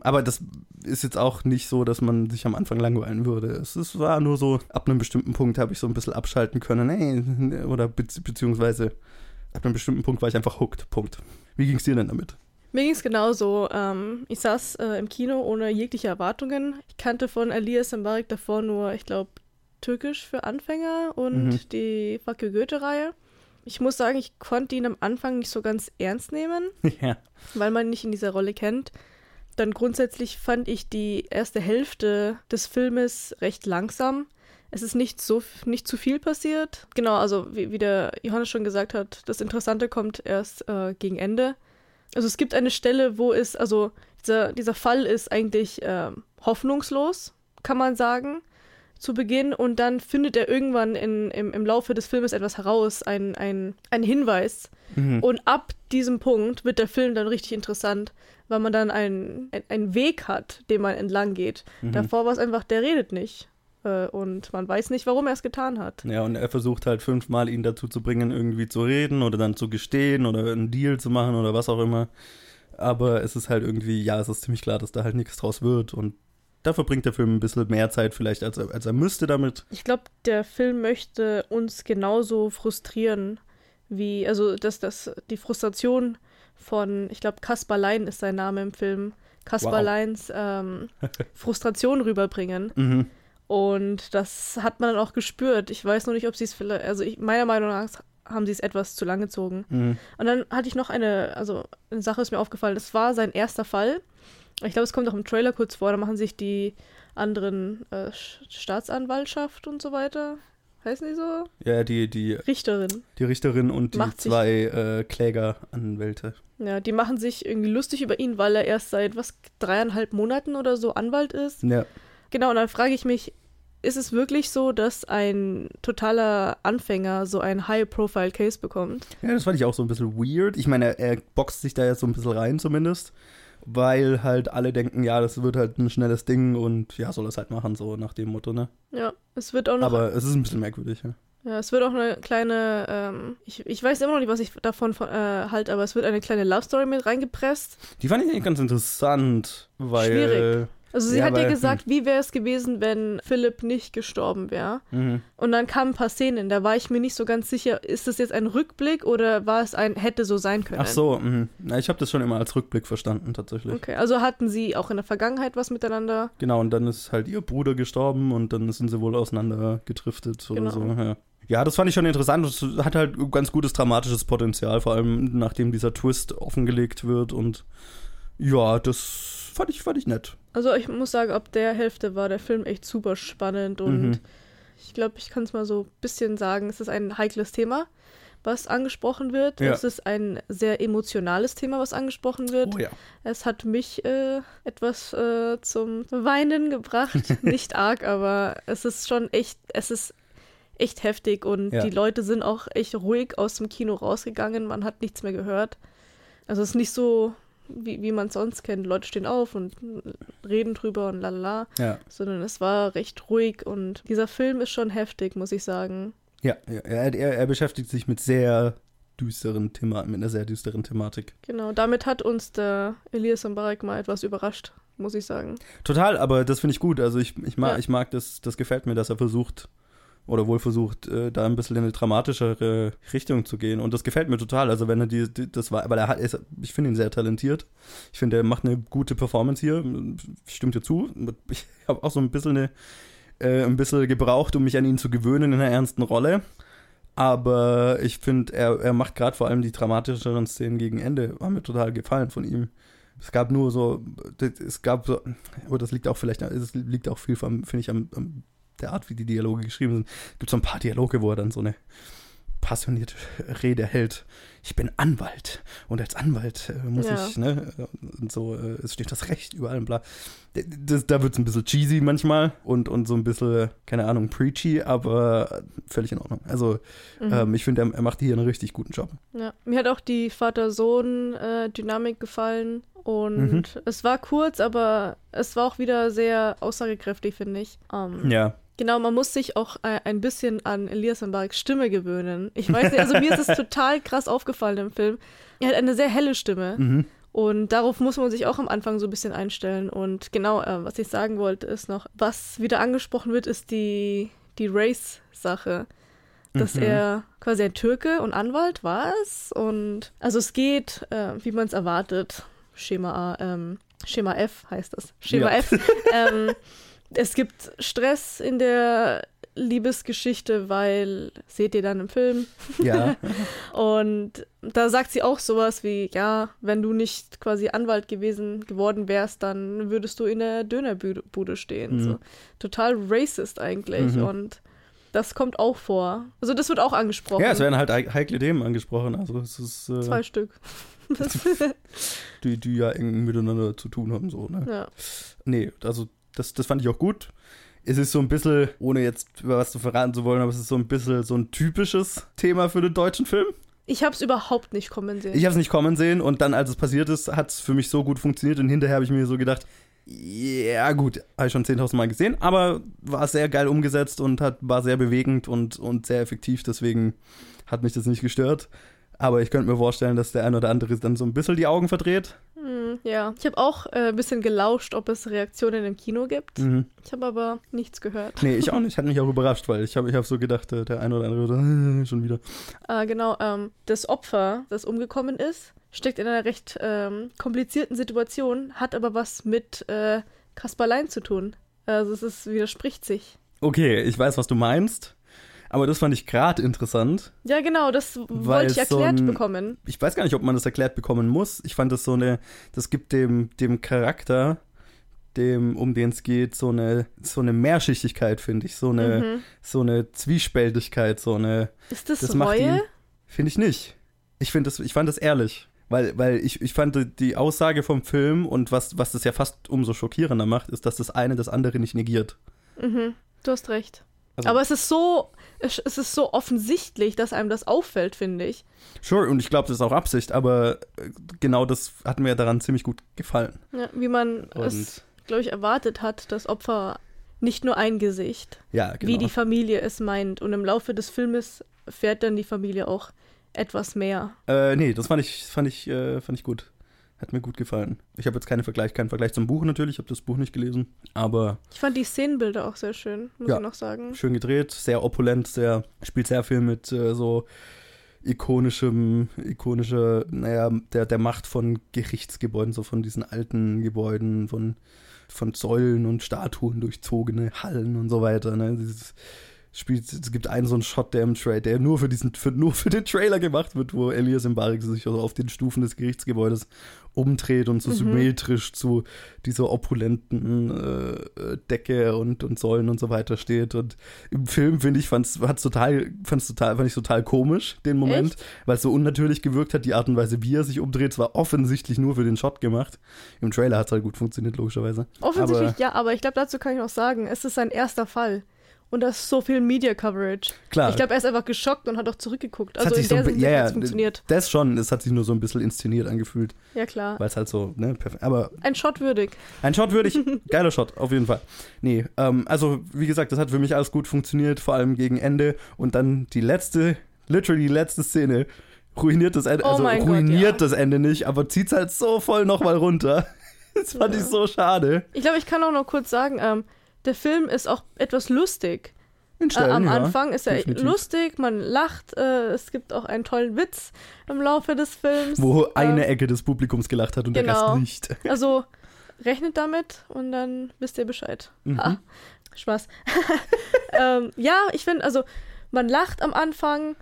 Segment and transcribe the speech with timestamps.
[0.00, 0.40] Aber das
[0.84, 3.48] ist jetzt auch nicht so, dass man sich am Anfang langweilen würde.
[3.48, 6.60] Es ist, war nur so, ab einem bestimmten Punkt habe ich so ein bisschen abschalten
[6.60, 6.90] können.
[6.90, 8.92] Hey, oder be beziehungsweise
[9.52, 10.90] ab einem bestimmten Punkt war ich einfach hooked.
[10.90, 11.18] Punkt.
[11.56, 12.36] Wie ging es dir denn damit?
[12.72, 13.68] Mir ging es genauso.
[13.72, 16.74] Ähm, ich saß äh, im Kino ohne jegliche Erwartungen.
[16.88, 19.30] Ich kannte von Elias Mbarek davor nur, ich glaube,
[19.84, 21.60] Türkisch für Anfänger und mhm.
[21.70, 23.12] die Facke Goethe-Reihe.
[23.66, 26.70] Ich muss sagen, ich konnte ihn am Anfang nicht so ganz ernst nehmen,
[27.02, 27.18] ja.
[27.52, 28.92] weil man ihn nicht in dieser Rolle kennt.
[29.56, 34.26] Dann grundsätzlich fand ich die erste Hälfte des Filmes recht langsam.
[34.70, 36.86] Es ist nicht so nicht zu viel passiert.
[36.94, 41.18] Genau, also wie, wie der Johannes schon gesagt hat, das Interessante kommt erst äh, gegen
[41.18, 41.56] Ende.
[42.14, 43.92] Also es gibt eine Stelle, wo es, also
[44.22, 46.10] dieser, dieser Fall ist eigentlich äh,
[46.40, 48.40] hoffnungslos, kann man sagen
[49.04, 53.02] zu Beginn und dann findet er irgendwann in, im, im Laufe des Filmes etwas heraus,
[53.02, 54.70] ein, ein, ein Hinweis.
[54.96, 55.22] Mhm.
[55.22, 58.12] Und ab diesem Punkt wird der Film dann richtig interessant,
[58.48, 61.64] weil man dann einen, einen Weg hat, den man entlang geht.
[61.82, 61.92] Mhm.
[61.92, 63.48] Davor war es einfach, der redet nicht.
[63.84, 66.04] Äh, und man weiß nicht, warum er es getan hat.
[66.04, 69.54] Ja, und er versucht halt fünfmal ihn dazu zu bringen, irgendwie zu reden oder dann
[69.54, 72.08] zu gestehen oder einen Deal zu machen oder was auch immer.
[72.76, 75.62] Aber es ist halt irgendwie, ja, es ist ziemlich klar, dass da halt nichts draus
[75.62, 75.94] wird.
[75.94, 76.14] Und
[76.64, 79.64] da verbringt der Film ein bisschen mehr Zeit vielleicht, als er, als er müsste damit.
[79.70, 83.38] Ich glaube, der Film möchte uns genauso frustrieren,
[83.88, 86.18] wie, also dass das, die Frustration
[86.54, 89.12] von, ich glaube, Kaspar Lein ist sein Name im Film,
[89.44, 89.84] Kaspar wow.
[89.84, 90.88] Leins ähm,
[91.34, 92.72] Frustration rüberbringen.
[92.74, 93.06] Mhm.
[93.46, 95.70] Und das hat man dann auch gespürt.
[95.70, 97.90] Ich weiß noch nicht, ob sie es vielleicht, also ich, meiner Meinung nach
[98.24, 99.66] haben sie es etwas zu lang gezogen.
[99.68, 99.98] Mhm.
[100.16, 103.32] Und dann hatte ich noch eine, also eine Sache ist mir aufgefallen, das war sein
[103.32, 104.00] erster Fall.
[104.62, 106.74] Ich glaube, es kommt auch im Trailer kurz vor, da machen sich die
[107.14, 108.10] anderen äh,
[108.48, 110.38] Staatsanwaltschaft und so weiter.
[110.84, 111.44] Heißen die so?
[111.64, 113.02] Ja, die, die Richterin.
[113.18, 116.34] Die Richterin und die Macht zwei äh, Klägeranwälte.
[116.58, 120.56] Ja, die machen sich irgendwie lustig über ihn, weil er erst seit was dreieinhalb Monaten
[120.56, 121.62] oder so Anwalt ist.
[121.62, 121.86] Ja.
[122.30, 123.32] Genau, und dann frage ich mich,
[123.80, 129.06] ist es wirklich so, dass ein totaler Anfänger so ein High-Profile-Case bekommt?
[129.22, 130.56] Ja, das fand ich auch so ein bisschen weird.
[130.56, 133.12] Ich meine, er, er boxt sich da jetzt so ein bisschen rein zumindest
[133.66, 137.36] weil halt alle denken, ja, das wird halt ein schnelles Ding und ja, soll es
[137.36, 138.68] halt machen, so nach dem Motto, ne?
[138.90, 139.86] Ja, es wird auch noch.
[139.86, 141.14] Aber es ist ein bisschen merkwürdig, ja.
[141.44, 144.52] Ja, es wird auch eine kleine, ähm, ich, ich weiß immer noch nicht, was ich
[144.62, 145.04] davon äh,
[145.50, 147.76] halte, aber es wird eine kleine Love Story mit reingepresst.
[148.00, 150.10] Die fand ich eigentlich ganz interessant, weil.
[150.10, 150.68] Schwierig.
[150.94, 151.90] Also sie ja, hat ja gesagt, hm.
[151.90, 154.80] wie wäre es gewesen, wenn Philipp nicht gestorben wäre.
[154.92, 155.22] Mhm.
[155.36, 158.06] Und dann kamen ein paar Szenen, da war ich mir nicht so ganz sicher, ist
[158.06, 160.80] das jetzt ein Rückblick oder war es ein hätte so sein können?
[160.80, 161.48] Ach so, mh.
[161.58, 163.74] Na, ich habe das schon immer als Rückblick verstanden tatsächlich.
[163.74, 166.30] Okay, also hatten sie auch in der Vergangenheit was miteinander?
[166.38, 170.48] Genau, und dann ist halt ihr Bruder gestorben und dann sind sie wohl auseinander getriftet
[170.48, 170.70] oder genau.
[170.70, 170.84] so.
[171.02, 171.16] Ja.
[171.46, 172.46] Ja, das fand ich schon interessant.
[172.46, 177.32] Das hat halt ganz gutes dramatisches Potenzial, vor allem nachdem dieser Twist offengelegt wird.
[177.32, 177.64] Und
[178.38, 180.36] ja, das fand ich, fand ich nett.
[180.52, 184.20] Also ich muss sagen, ab der Hälfte war der Film echt super spannend und mhm.
[184.76, 187.86] ich glaube, ich kann es mal so ein bisschen sagen, es ist ein heikles Thema,
[188.42, 189.60] was angesprochen wird.
[189.60, 189.72] Ja.
[189.72, 192.74] Es ist ein sehr emotionales Thema, was angesprochen wird.
[192.74, 192.90] Oh, ja.
[193.22, 197.14] Es hat mich äh, etwas äh, zum Weinen gebracht.
[197.42, 200.14] Nicht arg, aber es ist schon echt, es ist
[200.76, 201.84] echt heftig und ja.
[201.84, 204.66] die Leute sind auch echt ruhig aus dem Kino rausgegangen.
[204.66, 205.78] Man hat nichts mehr gehört.
[206.46, 207.32] Also es ist nicht so
[207.68, 208.86] wie, wie man es sonst kennt.
[208.86, 209.74] Leute stehen auf und
[210.46, 211.66] reden drüber und lalala.
[211.78, 211.98] Ja.
[212.08, 216.12] Sondern es war recht ruhig und dieser Film ist schon heftig, muss ich sagen.
[216.42, 218.74] Ja, ja er, er beschäftigt sich mit sehr
[219.20, 221.34] düsteren Thema mit einer sehr düsteren Thematik.
[221.42, 225.56] Genau, damit hat uns der Elias Mbarek mal etwas überrascht, muss ich sagen.
[225.84, 227.00] Total, aber das finde ich gut.
[227.00, 227.78] Also ich, ich mag, ja.
[227.78, 229.68] ich mag das, das gefällt mir, dass er versucht,
[230.26, 233.80] oder wohl versucht, äh, da ein bisschen in eine dramatischere Richtung zu gehen.
[233.80, 234.70] Und das gefällt mir total.
[234.70, 237.10] Also wenn er die, die das war, weil er hat, ist, ich finde ihn sehr
[237.10, 237.66] talentiert.
[238.12, 239.84] Ich finde, er macht eine gute Performance hier.
[240.46, 241.10] Stimmt dir zu.
[241.50, 242.70] Ich habe auch so ein bisschen eine,
[243.38, 246.42] äh, ein bisschen gebraucht, um mich an ihn zu gewöhnen in einer ernsten Rolle.
[247.16, 251.36] Aber ich finde, er, er macht gerade vor allem die dramatischeren Szenen gegen Ende.
[251.40, 252.68] Haben mir total gefallen von ihm.
[253.20, 254.04] Es gab nur so,
[254.40, 255.20] es gab so,
[255.66, 258.42] aber das liegt auch vielleicht, es liegt auch viel, finde ich, am, am
[258.84, 261.36] der Art, wie die Dialoge geschrieben sind, gibt es so ein paar Dialoge, wo er
[261.36, 261.74] dann so eine
[262.60, 263.14] passionierte
[263.62, 264.24] Rede hält.
[264.62, 267.26] Ich bin Anwalt und als Anwalt äh, muss Ja.
[267.26, 267.74] ich, ne,
[268.18, 270.00] und so, äh, es steht das Recht überall und bla.
[270.54, 274.30] Das, da wird es ein bisschen cheesy manchmal und, und so ein bisschen, keine Ahnung,
[274.30, 276.40] preachy, aber völlig in Ordnung.
[276.48, 276.78] Also,
[277.20, 277.32] Mhm.
[277.32, 279.10] ähm, ich finde, er, er macht hier einen richtig guten Job.
[279.34, 279.52] Ja.
[279.66, 282.82] Mir hat auch die Vater-Sohn-Dynamik gefallen.
[283.02, 283.62] Und Mhm.
[283.84, 287.78] es war kurz, aber es war auch wieder sehr aussagekräftig, finde ich.
[287.92, 288.54] Ähm, Ja.
[288.76, 292.50] Genau, man muss sich auch äh, ein bisschen an Elias Mbareks Stimme gewöhnen.
[292.54, 295.18] Ich weiß nicht, also mir ist es total krass aufgefallen im Film.
[295.60, 296.74] Er hat eine sehr helle Stimme.
[296.78, 297.04] Mhm.
[297.30, 299.88] Und darauf muss man sich auch am Anfang so ein bisschen einstellen.
[299.90, 304.30] Und genau, äh, was ich sagen wollte, ist noch, was wieder angesprochen wird, ist die,
[304.58, 305.86] die Race-Sache.
[306.52, 306.82] Dass Mhm.
[306.82, 309.50] er quasi ein Türke und Anwalt war es.
[309.52, 312.44] Und also es geht, äh, wie man es erwartet.
[312.74, 315.14] Schema A, ähm, Schema F heißt das.
[315.20, 315.58] Schema Ja.
[315.58, 315.72] F.
[316.12, 316.52] ähm,
[317.16, 322.46] es gibt Stress in der Liebesgeschichte, weil, seht ihr dann im Film,
[322.82, 323.14] Ja.
[323.72, 329.06] und da sagt sie auch sowas wie, ja, wenn du nicht quasi Anwalt gewesen geworden
[329.08, 331.96] wärst, dann würdest du in der Dönerbude stehen.
[331.98, 332.02] Mhm.
[332.04, 332.18] So.
[332.58, 334.14] Total racist eigentlich.
[334.16, 334.24] Mhm.
[334.24, 334.62] Und
[335.12, 336.24] das kommt auch vor.
[336.40, 337.42] Also das wird auch angesprochen.
[337.44, 339.14] ja, es werden halt heik- heikle Themen angesprochen.
[339.14, 340.50] Also, es ist, äh, Zwei Stück.
[342.44, 344.64] die, die ja eng miteinander zu tun haben, so, ne?
[344.68, 344.88] ja.
[345.44, 347.28] Nee, also das, das fand ich auch gut.
[347.84, 350.58] Es ist so ein bisschen, ohne jetzt über was zu verraten zu wollen, aber es
[350.58, 353.46] ist so ein bisschen so ein typisches Thema für den deutschen Film.
[353.86, 355.34] Ich habe es überhaupt nicht kommen sehen.
[355.36, 357.74] Ich habe es nicht kommen sehen und dann, als es passiert ist, hat es für
[357.74, 359.66] mich so gut funktioniert und hinterher habe ich mir so gedacht,
[360.06, 364.58] ja gut, habe ich schon 10.000 Mal gesehen, aber war sehr geil umgesetzt und hat,
[364.60, 367.14] war sehr bewegend und, und sehr effektiv, deswegen
[367.66, 368.68] hat mich das nicht gestört.
[369.18, 371.66] Aber ich könnte mir vorstellen, dass der ein oder andere dann so ein bisschen die
[371.66, 372.36] Augen verdreht.
[372.64, 373.34] Hm, ja.
[373.38, 376.58] Ich habe auch äh, ein bisschen gelauscht, ob es Reaktionen im Kino gibt.
[376.60, 376.86] Mhm.
[377.04, 378.42] Ich habe aber nichts gehört.
[378.42, 378.96] Nee, ich auch nicht.
[378.96, 381.26] Hat mich auch überrascht, weil ich habe ich hab so gedacht, äh, der ein oder
[381.26, 382.40] andere äh, schon wieder.
[382.88, 388.72] Äh, genau, ähm, das Opfer, das umgekommen ist, steckt in einer recht ähm, komplizierten Situation,
[388.72, 390.22] hat aber was mit äh,
[390.54, 391.56] Kasperlein zu tun.
[391.84, 393.38] Also es ist, widerspricht sich.
[393.60, 395.14] Okay, ich weiß, was du meinst.
[395.70, 397.32] Aber das fand ich gerade interessant.
[397.44, 399.78] Ja, genau, das wollte ich so erklärt ein- bekommen.
[399.86, 401.60] Ich weiß gar nicht, ob man das erklärt bekommen muss.
[401.64, 402.38] Ich fand das so eine,
[402.72, 404.58] das gibt dem, dem Charakter,
[405.36, 408.76] dem, um den es geht, so eine, so eine Mehrschichtigkeit, finde ich.
[408.76, 409.42] So eine, Mhm.
[409.62, 412.80] so eine Zwiespältigkeit, so eine, Ist das, das Reue?
[413.26, 413.96] finde ich nicht.
[414.38, 415.68] Ich finde das, ich fand das ehrlich.
[415.90, 419.32] Weil, weil ich, ich fand die- die Aussage vom Film und was, was das ja
[419.32, 422.36] fast umso schockierender macht, ist, dass das eine das andere nicht negiert.
[422.80, 424.04] Mhm, du hast recht.
[424.36, 428.64] Also- aber es ist so, es, ist so offensichtlich, dass einem das auffällt, finde ich.
[429.00, 431.10] Sure, und ich glaube, das ist auch Absicht, aber äh,
[431.40, 433.58] genau das hat mir daran ziemlich gut gefallen.
[433.72, 436.98] Ja, wie man Und es, glaube ich, erwartet hat, das Opfer
[437.40, 439.12] nicht nur ein Gesicht, ja, genau.
[439.12, 440.40] wie die Familie es meint.
[440.42, 443.10] Und im Laufe des Filmes fährt dann die Familie auch
[443.52, 444.32] etwas mehr.
[444.48, 446.70] Äh, nee, das fand ich, fand ich, äh, fand ich gut.
[447.18, 447.98] Hat mir gut gefallen.
[448.16, 450.52] Ich habe jetzt keinen Vergleich, keinen Vergleich zum Buch natürlich, ich habe das Buch nicht
[450.52, 453.56] gelesen, aber Ich fand die Szenenbilder auch sehr schön, muss Ja.
[453.56, 454.14] ich noch sagen.
[454.14, 457.46] schön gedreht, sehr opulent, sehr, spielt sehr viel mit äh, so
[458.24, 464.76] ikonischem, ikonischer, naja, der, der Macht von Gerichtsgebäuden, so von diesen alten Gebäuden, von,
[465.28, 468.56] von Säulen und Statuen durchzogene Hallen und so weiter.
[468.56, 468.76] Ne?
[468.76, 469.14] Dieses
[469.74, 472.50] spielt, es gibt einen so einen Shot, der im Trailer, der nur für diesen, für,
[472.52, 475.96] nur für den Trailer gemacht wird, wo Elias Mbarek sich also auf den Stufen des
[475.96, 476.68] Gerichtsgebäudes
[477.14, 477.94] umdreht und so Mhm.
[477.94, 479.04] symmetrisch zu
[479.46, 483.74] dieser opulenten äh, Decke und, und Säulen und so weiter steht.
[483.74, 483.96] Und
[484.30, 488.36] im Film, finde ich, fand's, hat's total, fand's total, fand ich total komisch, den Moment,
[488.66, 491.12] weil es so unnatürlich gewirkt hat, die Art und Weise, wie er sich umdreht.
[491.12, 492.98] Es war offensichtlich nur für den Shot gemacht.
[493.40, 495.06] Im Trailer hat es halt gut funktioniert, logischerweise.
[495.20, 498.06] Offensichtlich Aber ja, aber ich glaube, dazu kann ich noch sagen, es ist sein erster
[498.06, 498.42] Fall.
[498.90, 500.52] Und da ist so viel Media Coverage.
[500.70, 502.76] klar, Ich glaube, er ist einfach geschockt und hat auch zurückgeguckt.
[502.76, 504.22] es Also hat in sich so der Hinsicht ja, ja, funktioniert.
[504.28, 507.18] das schon, es hat sich nur so ein bisschen inszeniert angefühlt, Ja, klar.
[507.18, 508.22] weil es halt so, ne, perfekt.
[508.22, 509.32] Aber Ein Shot würdig.
[509.62, 511.40] Ein Shot würde ich, geiler Shot, auf jeden Fall.
[511.80, 515.16] Nee, ähm, also wie gesagt, das hat für mich alles gut funktioniert, vor allem gegen
[515.18, 515.56] Ende.
[515.76, 518.46] Und dann die letzte, literally die letzte Szene,
[518.96, 520.52] ruiniert das Ende, Oh also mein Gott, ruiniert ja.
[520.52, 523.26] das Ende nicht, aber zieht's halt so voll nochmal runter.
[523.76, 524.20] Das fand Ja.
[524.20, 525.04] ich so schade.
[525.14, 526.62] Ich glaube, ich kann auch noch kurz sagen, ähm,
[527.04, 528.94] der Film ist auch etwas lustig.
[529.40, 529.90] In Äh, Stellen, am ja.
[529.92, 530.84] Anfang ist er definitiv.
[530.84, 533.92] lustig, man lacht, äh, es gibt auch einen tollen Witz
[534.28, 535.40] im Laufe des Films.
[535.42, 537.72] Wo eine ähm, Ecke des Publikums gelacht hat und der genau.
[537.72, 538.16] Rest nicht.
[538.30, 538.64] Also
[539.24, 541.50] rechnet damit und dann wisst ihr Bescheid.
[541.64, 541.78] Mhm.
[541.78, 541.98] Ha,
[542.54, 542.88] Spaß.
[543.92, 545.24] ähm, ja, ich finde, also
[545.70, 546.96] man lacht am Anfang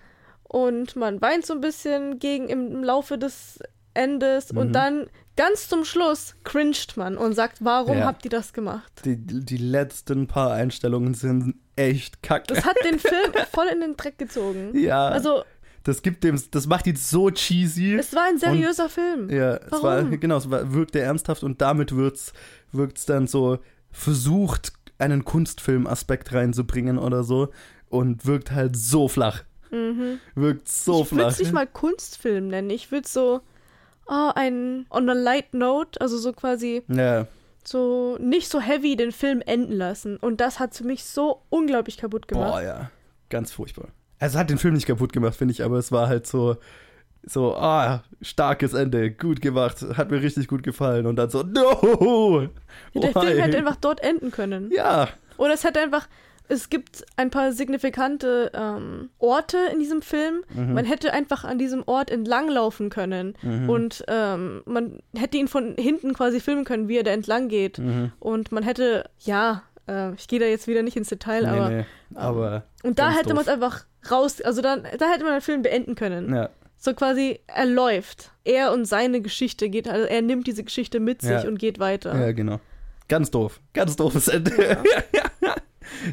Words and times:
und 0.44 0.96
man 0.96 1.20
weint 1.20 1.44
so 1.46 1.52
ein 1.54 1.60
bisschen 1.60 2.18
gegen 2.18 2.48
im, 2.48 2.72
im 2.72 2.84
Laufe 2.84 3.18
des 3.18 3.58
Endes 3.94 4.52
Mhm. 4.52 4.58
und 4.58 4.72
dann 4.72 5.10
ganz 5.36 5.68
zum 5.68 5.84
Schluss 5.84 6.34
cringed 6.44 6.96
man 6.96 7.16
und 7.16 7.34
sagt, 7.34 7.64
warum 7.64 7.98
Ja. 7.98 8.04
habt 8.06 8.24
ihr 8.24 8.30
das 8.30 8.52
gemacht? 8.52 8.90
Die, 9.04 9.16
die 9.16 9.56
letzten 9.56 10.26
paar 10.26 10.52
Einstellungen 10.52 11.14
sind 11.14 11.54
echt 11.76 12.22
kacke. 12.22 12.52
Das 12.54 12.64
hat 12.64 12.76
den 12.84 12.98
Film 12.98 13.32
voll 13.52 13.66
in 13.72 13.80
den 13.80 13.96
Dreck 13.96 14.18
gezogen. 14.18 14.76
ja, 14.78 15.08
Also, 15.08 15.44
das 15.84 16.02
gibt 16.02 16.22
dem, 16.22 16.40
das 16.52 16.66
macht 16.66 16.86
ihn 16.86 16.96
so 16.96 17.30
cheesy. 17.30 17.94
es 17.94 18.14
war 18.14 18.24
ein 18.24 18.38
seriöser 18.38 18.88
Film. 18.88 19.28
Ja, 19.30 19.56
es 19.56 19.72
war, 19.72 19.82
Warum? 20.04 20.20
genau, 20.20 20.36
es 20.36 20.48
war, 20.50 20.72
wirkte 20.72 21.00
ernsthaft 21.00 21.42
und 21.42 21.60
damit 21.60 21.96
wird's, 21.96 22.32
wirkt's 22.70 23.04
dann 23.06 23.26
so 23.26 23.58
versucht, 23.90 24.72
einen 24.98 25.24
Kunstfilm-Aspekt 25.24 26.32
reinzubringen 26.32 26.98
oder 26.98 27.24
so 27.24 27.48
und 27.88 28.26
wirkt 28.26 28.52
halt 28.52 28.76
so 28.76 29.08
flach. 29.08 29.42
Wirkt 30.34 30.68
so 30.68 30.98
Mhm. 30.98 31.02
ich 31.02 31.10
würde 31.12 31.22
flach. 31.22 31.32
es 31.32 31.38
nicht 31.40 31.52
mal 31.52 31.66
Kunstfilm 31.66 32.48
nennen. 32.48 32.70
Ich 32.70 32.92
würde 32.92 33.08
so, 33.08 33.40
oh, 34.12 34.30
ein 34.34 34.86
on 34.90 35.08
a 35.08 35.14
light 35.14 35.54
note, 35.54 36.00
also 36.00 36.18
so 36.18 36.32
quasi 36.32 36.82
ja, 36.88 37.26
so 37.64 38.16
nicht 38.20 38.48
so 38.48 38.60
heavy 38.60 38.96
den 38.96 39.12
Film 39.12 39.42
enden 39.44 39.72
lassen. 39.72 40.16
Und 40.18 40.40
das 40.40 40.60
hat 40.60 40.74
für 40.74 40.84
mich 40.84 41.04
so 41.04 41.42
unglaublich 41.48 41.96
kaputt 41.96 42.28
gemacht. 42.28 42.52
boah, 42.52 42.62
ja, 42.62 42.90
ganz 43.30 43.52
furchtbar. 43.52 43.88
Also 44.18 44.36
es 44.36 44.40
hat 44.40 44.50
den 44.50 44.58
Film 44.58 44.74
nicht 44.74 44.86
kaputt 44.86 45.12
gemacht, 45.12 45.34
finde 45.34 45.52
ich, 45.52 45.64
aber 45.64 45.78
es 45.78 45.90
war 45.90 46.08
halt 46.08 46.26
so, 46.26 46.56
so, 47.24 47.56
ah, 47.56 48.02
starkes 48.20 48.74
Ende, 48.74 49.10
gut 49.10 49.40
gemacht, 49.40 49.82
hat 49.96 50.10
mir 50.10 50.22
richtig 50.22 50.48
gut 50.48 50.62
gefallen 50.62 51.06
und 51.06 51.16
dann 51.16 51.30
so, 51.30 51.42
no! 51.42 52.48
Ja, 52.92 53.00
der? 53.00 53.12
Film 53.12 53.38
hätte 53.38 53.58
einfach 53.58 53.76
dort 53.76 54.00
enden 54.00 54.30
können. 54.30 54.70
Ja, 54.72 55.08
Oder 55.38 55.54
es 55.54 55.64
hätte 55.64 55.80
einfach, 55.80 56.08
es 56.52 56.68
gibt 56.68 57.04
ein 57.16 57.30
paar 57.30 57.52
signifikante 57.52 58.50
ähm, 58.54 59.08
Orte 59.18 59.56
in 59.72 59.78
diesem 59.78 60.02
Film. 60.02 60.42
Mhm. 60.54 60.74
Man 60.74 60.84
hätte 60.84 61.12
einfach 61.12 61.44
an 61.44 61.58
diesem 61.58 61.82
Ort 61.86 62.10
entlanglaufen 62.10 62.90
können. 62.90 63.34
Und 63.68 64.04
ähm, 64.08 64.62
man 64.66 65.00
hätte 65.16 65.38
ihn 65.38 65.48
von 65.48 65.74
hinten 65.78 66.12
quasi 66.14 66.40
filmen 66.40 66.64
können, 66.64 66.88
wie 66.88 66.98
er 66.98 67.04
da 67.04 67.10
entlang 67.10 67.48
geht. 67.48 67.78
Mhm. 67.78 68.12
Und 68.20 68.52
man 68.52 68.62
hätte, 68.62 69.08
ja, 69.20 69.62
äh, 69.88 70.12
ich 70.14 70.28
gehe 70.28 70.38
da 70.40 70.46
jetzt 70.46 70.66
wieder 70.68 70.82
nicht 70.82 70.96
ins 70.96 71.08
Detail, 71.08 71.46
aber. 71.46 71.68
nee, 71.70 71.76
nee, 72.10 72.16
aber, 72.18 72.64
Und 72.82 72.98
da 72.98 73.10
hätte 73.10 73.32
man 73.34 73.42
es 73.42 73.48
einfach 73.48 73.84
raus, 74.10 74.40
also 74.42 74.60
dann, 74.62 74.82
da 74.98 75.10
hätte 75.10 75.24
man 75.24 75.32
den 75.34 75.40
Film 75.40 75.62
beenden 75.62 75.94
können. 75.94 76.34
ja, 76.34 76.50
So 76.76 76.92
quasi, 76.94 77.40
er 77.46 77.64
läuft. 77.66 78.30
Er 78.44 78.72
und 78.72 78.84
seine 78.84 79.20
Geschichte 79.22 79.70
geht, 79.70 79.88
also 79.88 80.06
er 80.06 80.20
nimmt 80.22 80.46
diese 80.46 80.64
Geschichte 80.64 81.00
mit 81.00 81.22
sich 81.22 81.30
Ja. 81.30 81.48
und 81.48 81.58
geht 81.58 81.78
weiter. 81.78 82.14
Ja, 82.18 82.32
genau. 82.32 82.60
Ganz 83.08 83.30
doof. 83.30 83.60
Ganz 83.74 83.96
doofes 83.96 84.28
Ende. 84.28 84.50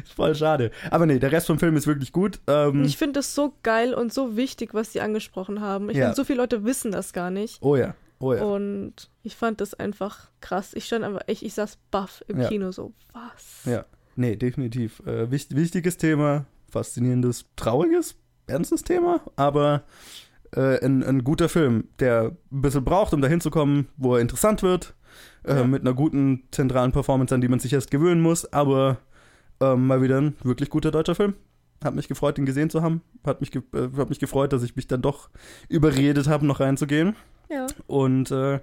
Ist 0.04 0.12
Voll 0.12 0.34
schade. 0.34 0.70
Aber 0.90 1.06
nee, 1.06 1.18
der 1.18 1.32
Rest 1.32 1.46
vom 1.46 1.58
Film 1.58 1.76
ist 1.76 1.86
wirklich 1.86 2.12
gut. 2.12 2.40
Ähm, 2.46 2.84
ich 2.84 2.96
finde 2.96 3.14
das 3.20 3.34
so 3.34 3.54
geil 3.62 3.94
und 3.94 4.12
so 4.12 4.36
wichtig, 4.36 4.74
was 4.74 4.92
sie 4.92 5.00
angesprochen 5.00 5.60
haben. 5.60 5.90
Ich 5.90 5.96
Ja. 5.96 6.06
finde, 6.06 6.16
so 6.16 6.24
viele 6.24 6.38
Leute 6.40 6.64
wissen 6.64 6.92
das 6.92 7.12
gar 7.12 7.30
nicht. 7.30 7.58
oh 7.62 7.76
ja, 7.76 7.94
oh 8.18 8.34
ja. 8.34 8.42
Und 8.42 9.10
ich 9.22 9.36
fand 9.36 9.60
das 9.60 9.74
einfach 9.74 10.30
krass. 10.40 10.72
Ich 10.74 10.86
stand 10.86 11.04
einfach, 11.04 11.22
ich, 11.26 11.44
ich 11.44 11.54
saß 11.54 11.78
baff 11.90 12.24
im 12.28 12.40
Ja. 12.40 12.48
Kino 12.48 12.70
so, 12.72 12.92
was? 13.12 13.64
Ja, 13.64 13.84
nee, 14.16 14.36
definitiv. 14.36 15.00
Äh, 15.06 15.30
wicht, 15.30 15.54
wichtiges 15.56 15.96
Thema, 15.96 16.46
faszinierendes, 16.70 17.44
trauriges, 17.56 18.16
ernstes 18.46 18.82
Thema, 18.82 19.20
aber 19.36 19.84
äh, 20.56 20.84
ein, 20.84 21.02
ein 21.04 21.22
guter 21.24 21.48
Film, 21.48 21.88
der 22.00 22.36
ein 22.50 22.62
bisschen 22.62 22.84
braucht, 22.84 23.12
um 23.14 23.20
dahin 23.20 23.40
zu 23.40 23.50
kommen, 23.50 23.88
wo 23.96 24.16
er 24.16 24.20
interessant 24.20 24.62
wird, 24.62 24.94
äh, 25.44 25.56
Ja. 25.56 25.64
mit 25.64 25.82
einer 25.82 25.94
guten 25.94 26.44
zentralen 26.50 26.90
Performance, 26.92 27.32
an 27.34 27.40
die 27.40 27.48
man 27.48 27.60
sich 27.60 27.72
erst 27.72 27.90
gewöhnen 27.90 28.20
muss, 28.20 28.52
aber 28.52 28.98
ähm, 29.60 29.86
mal 29.86 30.02
wieder 30.02 30.20
ein 30.20 30.36
wirklich 30.42 30.70
guter 30.70 30.90
deutscher 30.90 31.14
Film. 31.14 31.34
Hat 31.82 31.94
mich 31.94 32.08
gefreut, 32.08 32.36
ihn 32.38 32.46
gesehen 32.46 32.68
zu 32.70 32.82
haben. 32.82 33.02
Hat 33.24 33.40
mich, 33.40 33.50
ge 33.50 33.62
äh, 33.74 33.88
hat 33.96 34.10
mich 34.10 34.18
gefreut, 34.20 34.52
dass 34.52 34.62
ich 34.62 34.76
mich 34.76 34.86
dann 34.86 35.00
doch 35.02 35.30
überredet 35.68 36.28
habe, 36.28 36.44
noch 36.46 36.60
reinzugehen. 36.60 37.16
Ja, 37.48 37.66
Und 37.86 38.30
äh, 38.30 38.60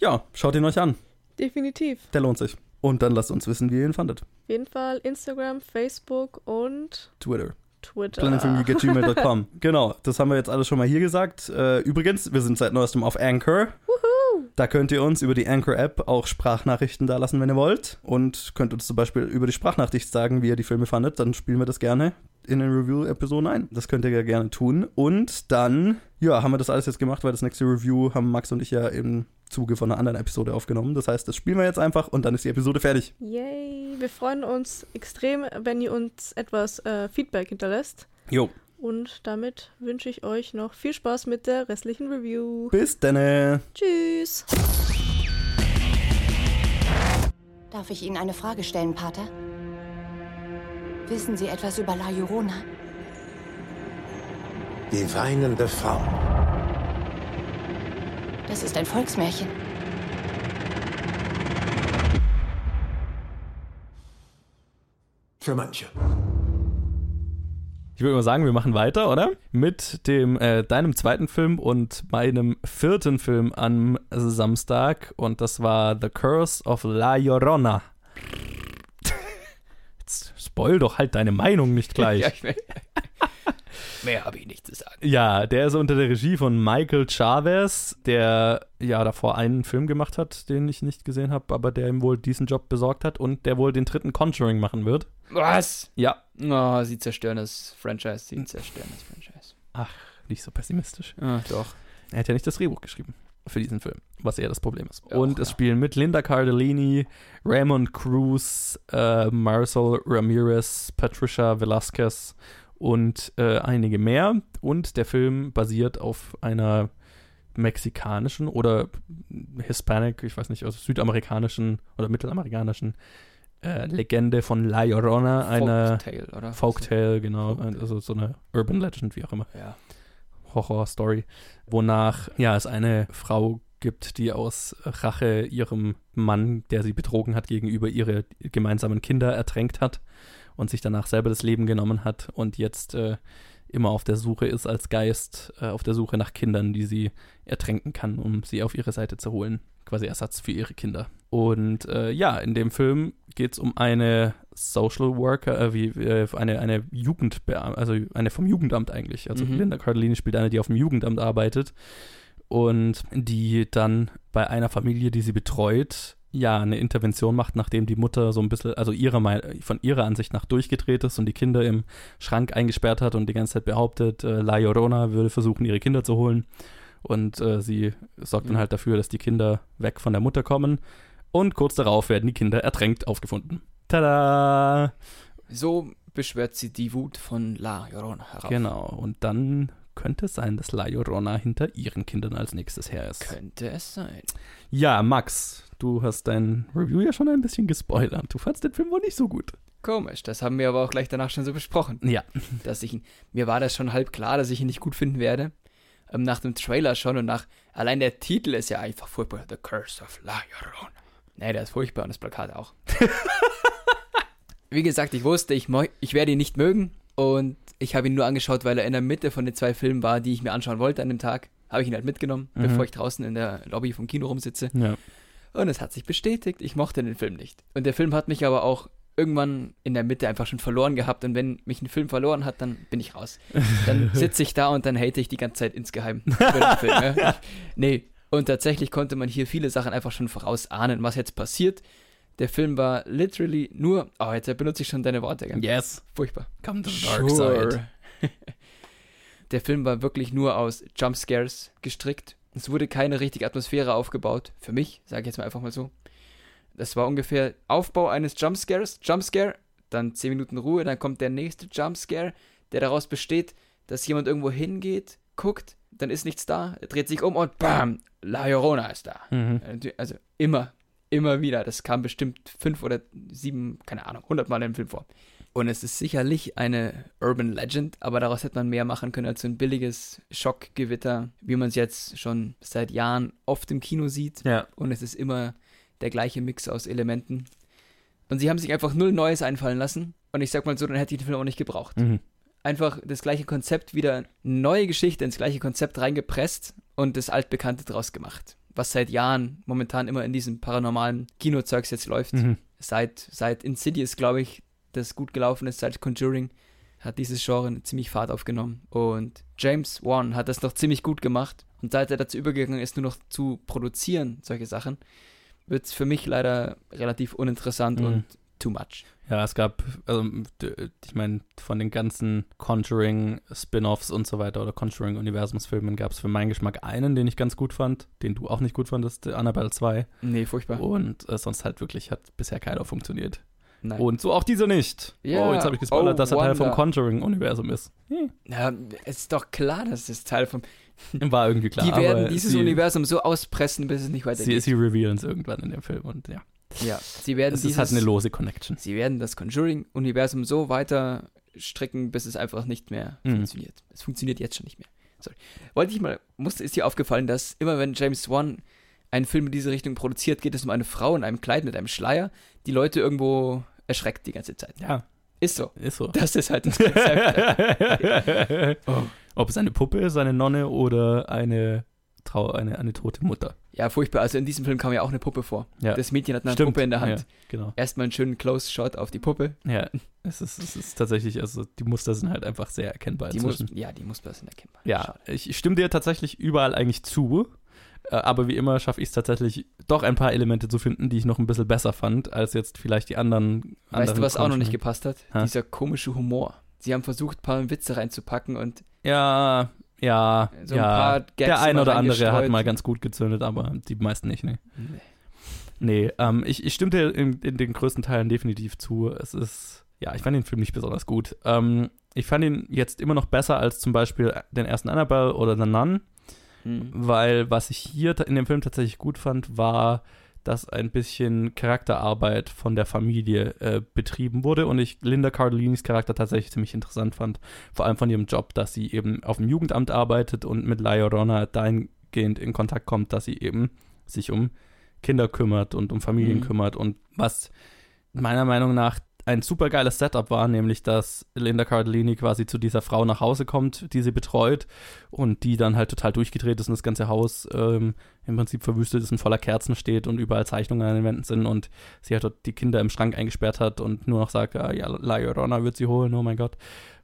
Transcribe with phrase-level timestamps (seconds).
[0.00, 0.94] ja, schaut ihn euch an.
[1.38, 1.98] definitiv.
[2.12, 2.56] Der lohnt sich.
[2.80, 4.22] Und dann lasst uns wissen, wie ihr ihn fandet.
[4.22, 7.54] Auf jeden Fall Instagram, Facebook und Twitter.
[7.82, 8.20] Twitter.
[8.20, 9.48] planetfilmgeek.gmail.com.
[9.60, 11.48] genau, das haben wir jetzt alles schon mal hier gesagt.
[11.48, 13.68] Äh, übrigens, wir sind seit neuestem auf Anchor.
[14.56, 17.98] Da könnt ihr uns über die Anchor-App auch Sprachnachrichten da lassen, wenn ihr wollt.
[18.02, 21.20] Und könnt uns zum Beispiel über die Sprachnachricht sagen, wie ihr die Filme fandet.
[21.20, 22.14] Dann spielen wir das gerne
[22.46, 23.68] in den Review-Episoden ein.
[23.70, 24.88] Das könnt ihr ja gerne tun.
[24.94, 28.50] Und dann, ja, haben wir das alles jetzt gemacht, weil das nächste Review haben Max
[28.50, 30.94] und ich ja im Zuge von einer anderen Episode aufgenommen.
[30.94, 33.14] Das heißt, das spielen wir jetzt einfach und dann ist die Episode fertig.
[33.20, 33.96] Yay.
[33.98, 38.08] Wir freuen uns extrem, wenn ihr uns etwas äh, Feedback hinterlässt.
[38.30, 38.48] Jo.
[38.78, 42.68] Und damit wünsche ich euch noch viel Spaß mit der restlichen Review.
[42.68, 43.60] Bis dann.
[43.74, 44.44] Tschüss.
[47.70, 49.28] Darf ich Ihnen eine Frage stellen, Pater?
[51.08, 52.54] Wissen Sie etwas über La Llorona?
[54.92, 56.00] Die weinende Frau.
[58.48, 59.48] Das ist ein Volksmärchen.
[65.40, 65.86] Für manche.
[67.96, 69.30] Ich würde mal sagen, wir machen weiter, oder?
[69.52, 75.98] Mit dem äh, deinem zweiten Film und meinem vierten Film am Samstag und das war
[75.98, 77.80] The Curse of La Llorona.
[80.00, 82.20] Jetzt spoil doch halt deine Meinung nicht gleich.
[82.20, 82.54] Ja, ich will.
[84.02, 84.96] Mehr habe ich nicht zu sagen.
[85.00, 90.18] Ja, der ist unter der Regie von Michael Chavez, der ja davor einen Film gemacht
[90.18, 93.46] hat, den ich nicht gesehen habe, aber der ihm wohl diesen Job besorgt hat und
[93.46, 95.06] der wohl den dritten Conjuring machen wird.
[95.30, 95.90] Was?
[95.94, 96.22] Ja.
[96.42, 98.18] Oh, sie zerstören das Franchise.
[98.18, 99.54] Sie zerstören das Franchise.
[99.72, 99.92] Ach,
[100.28, 101.14] nicht so pessimistisch.
[101.20, 101.74] Ah, doch.
[102.12, 103.14] Er hat ja nicht das Drehbuch geschrieben
[103.46, 105.02] für diesen Film, was eher das Problem ist.
[105.10, 105.52] Ja, und es ja.
[105.52, 107.06] spielen mit Linda Cardellini,
[107.44, 112.34] Raymond Cruz, äh, Marcel Ramirez, Patricia Velasquez
[112.74, 114.42] und äh, einige mehr.
[114.60, 116.90] Und der Film basiert auf einer
[117.56, 118.88] mexikanischen oder
[119.62, 122.94] Hispanic, ich weiß nicht, also südamerikanischen oder mittelamerikanischen
[123.62, 126.52] äh, Legende von La Llorona, einer Folktale, oder?
[126.52, 127.80] Folktale, genau, Folktale.
[127.80, 129.46] also so eine Urban Legend, wie auch immer.
[129.54, 129.76] Ja.
[130.54, 131.24] Horror-Story,
[131.66, 137.46] wonach ja es eine Frau gibt, die aus Rache ihrem Mann, der sie betrogen hat,
[137.46, 140.00] gegenüber ihre gemeinsamen Kinder ertränkt hat
[140.56, 143.16] und sich danach selber das Leben genommen hat und jetzt äh,
[143.68, 147.10] immer auf der Suche ist als Geist, äh, auf der Suche nach Kindern, die sie
[147.44, 149.60] ertränken kann, um sie auf ihre Seite zu holen.
[149.84, 151.06] Quasi Ersatz für ihre Kinder.
[151.30, 156.26] Und äh, ja, in dem Film geht es um eine Social Worker, äh, wie äh,
[156.34, 159.30] eine, eine Jugendbeam also eine vom Jugendamt eigentlich.
[159.30, 159.58] Also Mhm.
[159.58, 161.72] Linda Cardellini spielt eine, die auf dem Jugendamt arbeitet
[162.48, 167.96] und die dann bei einer Familie, die sie betreut, ja, eine Intervention macht, nachdem die
[167.96, 169.20] Mutter so ein bisschen, also ihrer,
[169.60, 171.84] von ihrer Ansicht nach durchgedreht ist und die Kinder im
[172.18, 176.04] Schrank eingesperrt hat und die ganze Zeit behauptet, äh, La Llorona würde versuchen, ihre Kinder
[176.04, 176.46] zu holen.
[177.02, 178.58] Und äh, sie sorgt dann Mhm.
[178.58, 180.80] halt dafür, dass die Kinder weg von der Mutter kommen.
[181.30, 183.62] Und kurz darauf werden die Kinder ertränkt aufgefunden.
[183.88, 184.92] Tada!
[185.48, 188.50] So beschwört sie die Wut von La Llorona herauf.
[188.50, 188.86] Genau.
[188.86, 193.20] Und dann könnte es sein, dass La Llorona hinter ihren Kindern als nächstes her ist.
[193.20, 194.22] Könnte es sein.
[194.70, 198.26] Ja, Max, du hast dein Review ja schon ein bisschen gespoilert.
[198.32, 199.52] Du fandst den Film wohl nicht so gut.
[199.82, 202.00] Komisch, das haben wir aber auch gleich danach schon so besprochen.
[202.02, 202.24] Ja.
[202.64, 205.18] Dass ich ihn, mir war das schon halb klar, dass ich ihn nicht gut finden
[205.20, 205.52] werde.
[206.12, 209.44] Ähm, nach dem Trailer schon und nach, allein der Titel ist ja einfach furchtbar.
[209.48, 210.90] The Curse of La Llorona.
[211.36, 212.74] Nee, der ist furchtbar und das Plakat auch.
[214.70, 215.68] Wie gesagt, ich wusste, ich,
[216.00, 219.02] ich werde ihn nicht mögen und ich habe ihn nur angeschaut, weil er in der
[219.02, 221.48] Mitte von den zwei Filmen war, die ich mir anschauen wollte an dem Tag.
[221.68, 222.62] Habe ich ihn halt mitgenommen, Mhm.
[222.62, 224.70] bevor ich draußen in der Lobby vom Kino rumsitze.
[224.72, 224.96] Ja.
[225.56, 227.64] Und es hat sich bestätigt, ich mochte den Film nicht.
[227.74, 231.24] Und der Film hat mich aber auch irgendwann in der Mitte einfach schon verloren gehabt.
[231.24, 233.38] Und wenn mich ein Film verloren hat, dann bin ich raus.
[233.86, 237.14] Dann sitze ich da und dann hate ich die ganze Zeit insgeheim über den Film.
[237.16, 237.34] Ich,
[237.76, 238.04] nee.
[238.28, 241.82] Und tatsächlich konnte man hier viele Sachen einfach schon vorausahnen, was jetzt passiert.
[242.38, 244.10] Der Film war literally nur.
[244.18, 245.46] Oh, jetzt benutze ich schon deine Worte.
[245.46, 245.64] Gell?
[245.64, 246.02] Yes.
[246.14, 246.46] Furchtbar.
[246.62, 247.88] Come to the dark side.
[249.52, 252.36] Der Film war wirklich nur aus Jumpscares gestrickt.
[252.56, 254.52] Es wurde keine richtige Atmosphäre aufgebaut.
[254.58, 255.90] Für mich, sage ich jetzt mal einfach mal so.
[256.72, 258.98] Das war ungefähr Aufbau eines Jumpscares.
[259.02, 259.56] Jumpscare,
[259.90, 262.32] dann 10 Minuten Ruhe, dann kommt der nächste Jumpscare,
[262.72, 263.54] der daraus besteht,
[263.88, 268.46] dass jemand irgendwo hingeht, guckt, dann ist nichts da, dreht sich um und bam, La
[268.46, 269.20] Llorona ist da.
[269.30, 269.60] Mhm.
[269.98, 270.72] Also immer,
[271.10, 271.62] immer wieder.
[271.62, 275.06] Das kam bestimmt fünf oder sieben, keine Ahnung, hundertmal im Film vor.
[275.56, 279.40] Und es ist sicherlich eine Urban Legend, aber daraus hätte man mehr machen können als
[279.40, 284.44] so ein billiges Schockgewitter, wie man es jetzt schon seit Jahren oft im Kino sieht.
[284.44, 284.66] Ja.
[284.76, 285.54] Und es ist immer
[286.02, 287.46] der gleiche Mix aus Elementen.
[288.28, 290.12] Und sie haben sich einfach null Neues einfallen lassen.
[290.30, 291.98] Und ich sag mal so, dann hätte ich den Film auch nicht gebraucht.
[291.98, 292.20] Mhm.
[292.62, 297.86] Einfach das gleiche Konzept wieder, eine neue Geschichte ins gleiche Konzept reingepresst und das Altbekannte
[297.86, 298.58] draus gemacht.
[298.74, 302.34] Was seit Jahren momentan immer in diesem paranormalen Kinozeugs jetzt läuft.
[302.34, 302.58] Mhm.
[302.78, 304.62] Seit, seit Insidious, glaube ich,
[304.96, 306.50] das gut gelaufen ist, seit Conjuring,
[307.00, 308.82] hat dieses Genre ziemlich Fahrt aufgenommen.
[308.90, 311.64] Und James Wan hat das noch ziemlich gut gemacht.
[311.82, 314.96] Und seit er dazu übergegangen ist, nur noch zu produzieren, solche Sachen,
[315.66, 318.06] wird es für mich leider relativ uninteressant Mhm.
[318.06, 318.24] und
[318.58, 319.04] too much.
[319.28, 320.24] Ja, es gab, also,
[321.04, 326.20] ich meine, von den ganzen Conjuring Spin-offs und so weiter oder Conjuring Universumsfilmen gab es
[326.20, 329.26] für meinen Geschmack einen, den ich ganz gut fand, den du auch nicht gut fandest,
[329.28, 330.06] Annabelle 2.
[330.22, 330.80] Nee, furchtbar.
[330.80, 333.40] Und äh, sonst halt wirklich hat bisher keiner funktioniert.
[333.82, 334.00] Nein.
[334.00, 335.14] Und so auch dieser nicht.
[335.22, 336.70] Ja, oh, jetzt habe ich gespoilert, oh, dass er Teil vom.
[336.70, 337.92] Conjuring-Universum ist.
[338.08, 338.30] Hm.
[338.46, 338.72] Ja,
[339.04, 340.62] es ist doch klar, dass es Teil vom.
[341.12, 341.84] War irgendwie klar.
[341.86, 344.62] die werden dieses sie, Universum so auspressen, bis es nicht Sie, weitergeht.
[344.62, 346.40] sie revealen es irgendwann in dem Film und ja.
[346.80, 348.76] ja, sie werden Es dieses, halt eine lose Connection.
[348.78, 353.32] Sie werden das Conjuring-Universum so weiter stricken, bis es einfach nicht mehr Mhm.
[353.32, 353.82] funktioniert.
[353.92, 354.88] Es funktioniert jetzt schon nicht mehr.
[355.20, 355.36] Sorry.
[355.74, 358.58] Wollte ich mal, musste, ist dir aufgefallen, dass immer wenn James Wan
[359.16, 361.76] einen Film in diese Richtung produziert, geht es um eine Frau in einem Kleid mit
[361.76, 362.30] einem Schleier,
[362.66, 364.74] die Leute irgendwo erschreckt die ganze Zeit.
[364.80, 365.04] Ja,
[365.40, 365.70] Ist so.
[365.76, 366.08] ist so.
[366.08, 368.78] Das ist halt das Konzept.
[368.86, 369.02] Oh.
[369.34, 371.84] Ob es eine Puppe ist, eine Nonne oder eine,
[372.24, 373.54] Trau eine, eine tote Mutter.
[373.72, 374.22] Ja, furchtbar.
[374.22, 375.66] Also in diesem Film kam ja auch eine Puppe vor.
[375.80, 375.94] Ja.
[375.94, 376.70] Das Mädchen hat eine Stimmt.
[376.70, 377.20] Puppe in der Hand.
[377.20, 377.72] Ja, genau.
[377.76, 379.54] Erstmal einen schönen Close-Shot auf die Puppe.
[379.66, 379.90] Ja,
[380.22, 383.62] es ist, es ist tatsächlich, also die Muster sind halt einfach sehr erkennbar Die muss,
[383.74, 384.80] ja, die Muster sind erkennbar.
[384.84, 385.20] Ja, Schade.
[385.32, 387.48] ich stimme dir tatsächlich überall eigentlich zu.
[388.10, 391.18] Äh, Aber wie immer schaffe ich es tatsächlich, doch ein paar Elemente zu finden, die
[391.18, 393.76] ich noch ein bisschen besser fand, als jetzt vielleicht die anderen.
[393.90, 395.18] Weißt du, anderen was auch noch nicht gepasst hat?
[395.32, 395.42] Ha?
[395.42, 396.54] Dieser komische Humor.
[396.78, 401.20] Sie haben versucht, ein paar Witze reinzupacken und Ja, ja, so ein ja.
[401.38, 404.58] Der ein oder andere hat mal ganz gut gezündet, aber die meisten nicht, ne?
[404.76, 405.00] Nee.
[405.78, 409.10] Nee, ähm, ich, ich stimme dir in, in den größten Teilen definitiv zu.
[409.10, 411.36] Es ist, ja, ich fand den Film nicht besonders gut.
[411.44, 415.56] Ähm, ich fand ihn jetzt immer noch besser als zum Beispiel den ersten Annabelle oder
[415.56, 416.00] The Nun,
[416.66, 416.90] Hm.
[416.92, 420.02] weil was ich hier in dem Film tatsächlich gut fand, war,
[420.42, 426.14] dass ein bisschen Charakterarbeit von der Familie äh, betrieben wurde und ich Linda Cardellini's Charakter
[426.14, 427.40] tatsächlich ziemlich interessant fand.
[427.72, 430.94] Vor allem von ihrem Job, dass sie eben auf dem Jugendamt arbeitet und mit La
[430.94, 433.70] Llorona dahingehend in Kontakt kommt, dass sie eben
[434.04, 434.50] sich um
[435.02, 436.42] Kinder kümmert und um Familien Mhm.
[436.42, 437.50] kümmert und was
[438.12, 442.80] meiner Meinung nach ein super geiles Setup war, nämlich dass Linda Cardellini quasi zu dieser
[442.80, 444.68] Frau nach Hause kommt, die sie betreut
[445.10, 449.02] und die dann halt total durchgedreht ist und das ganze Haus ähm, im Prinzip verwüstet
[449.02, 451.70] ist und voller Kerzen steht und überall Zeichnungen an den Wänden sind und
[452.02, 454.86] sie halt dort die Kinder im Schrank eingesperrt hat und nur noch sagt, ah, ja,
[454.86, 456.56] La Llorona wird sie holen, oh mein Gott.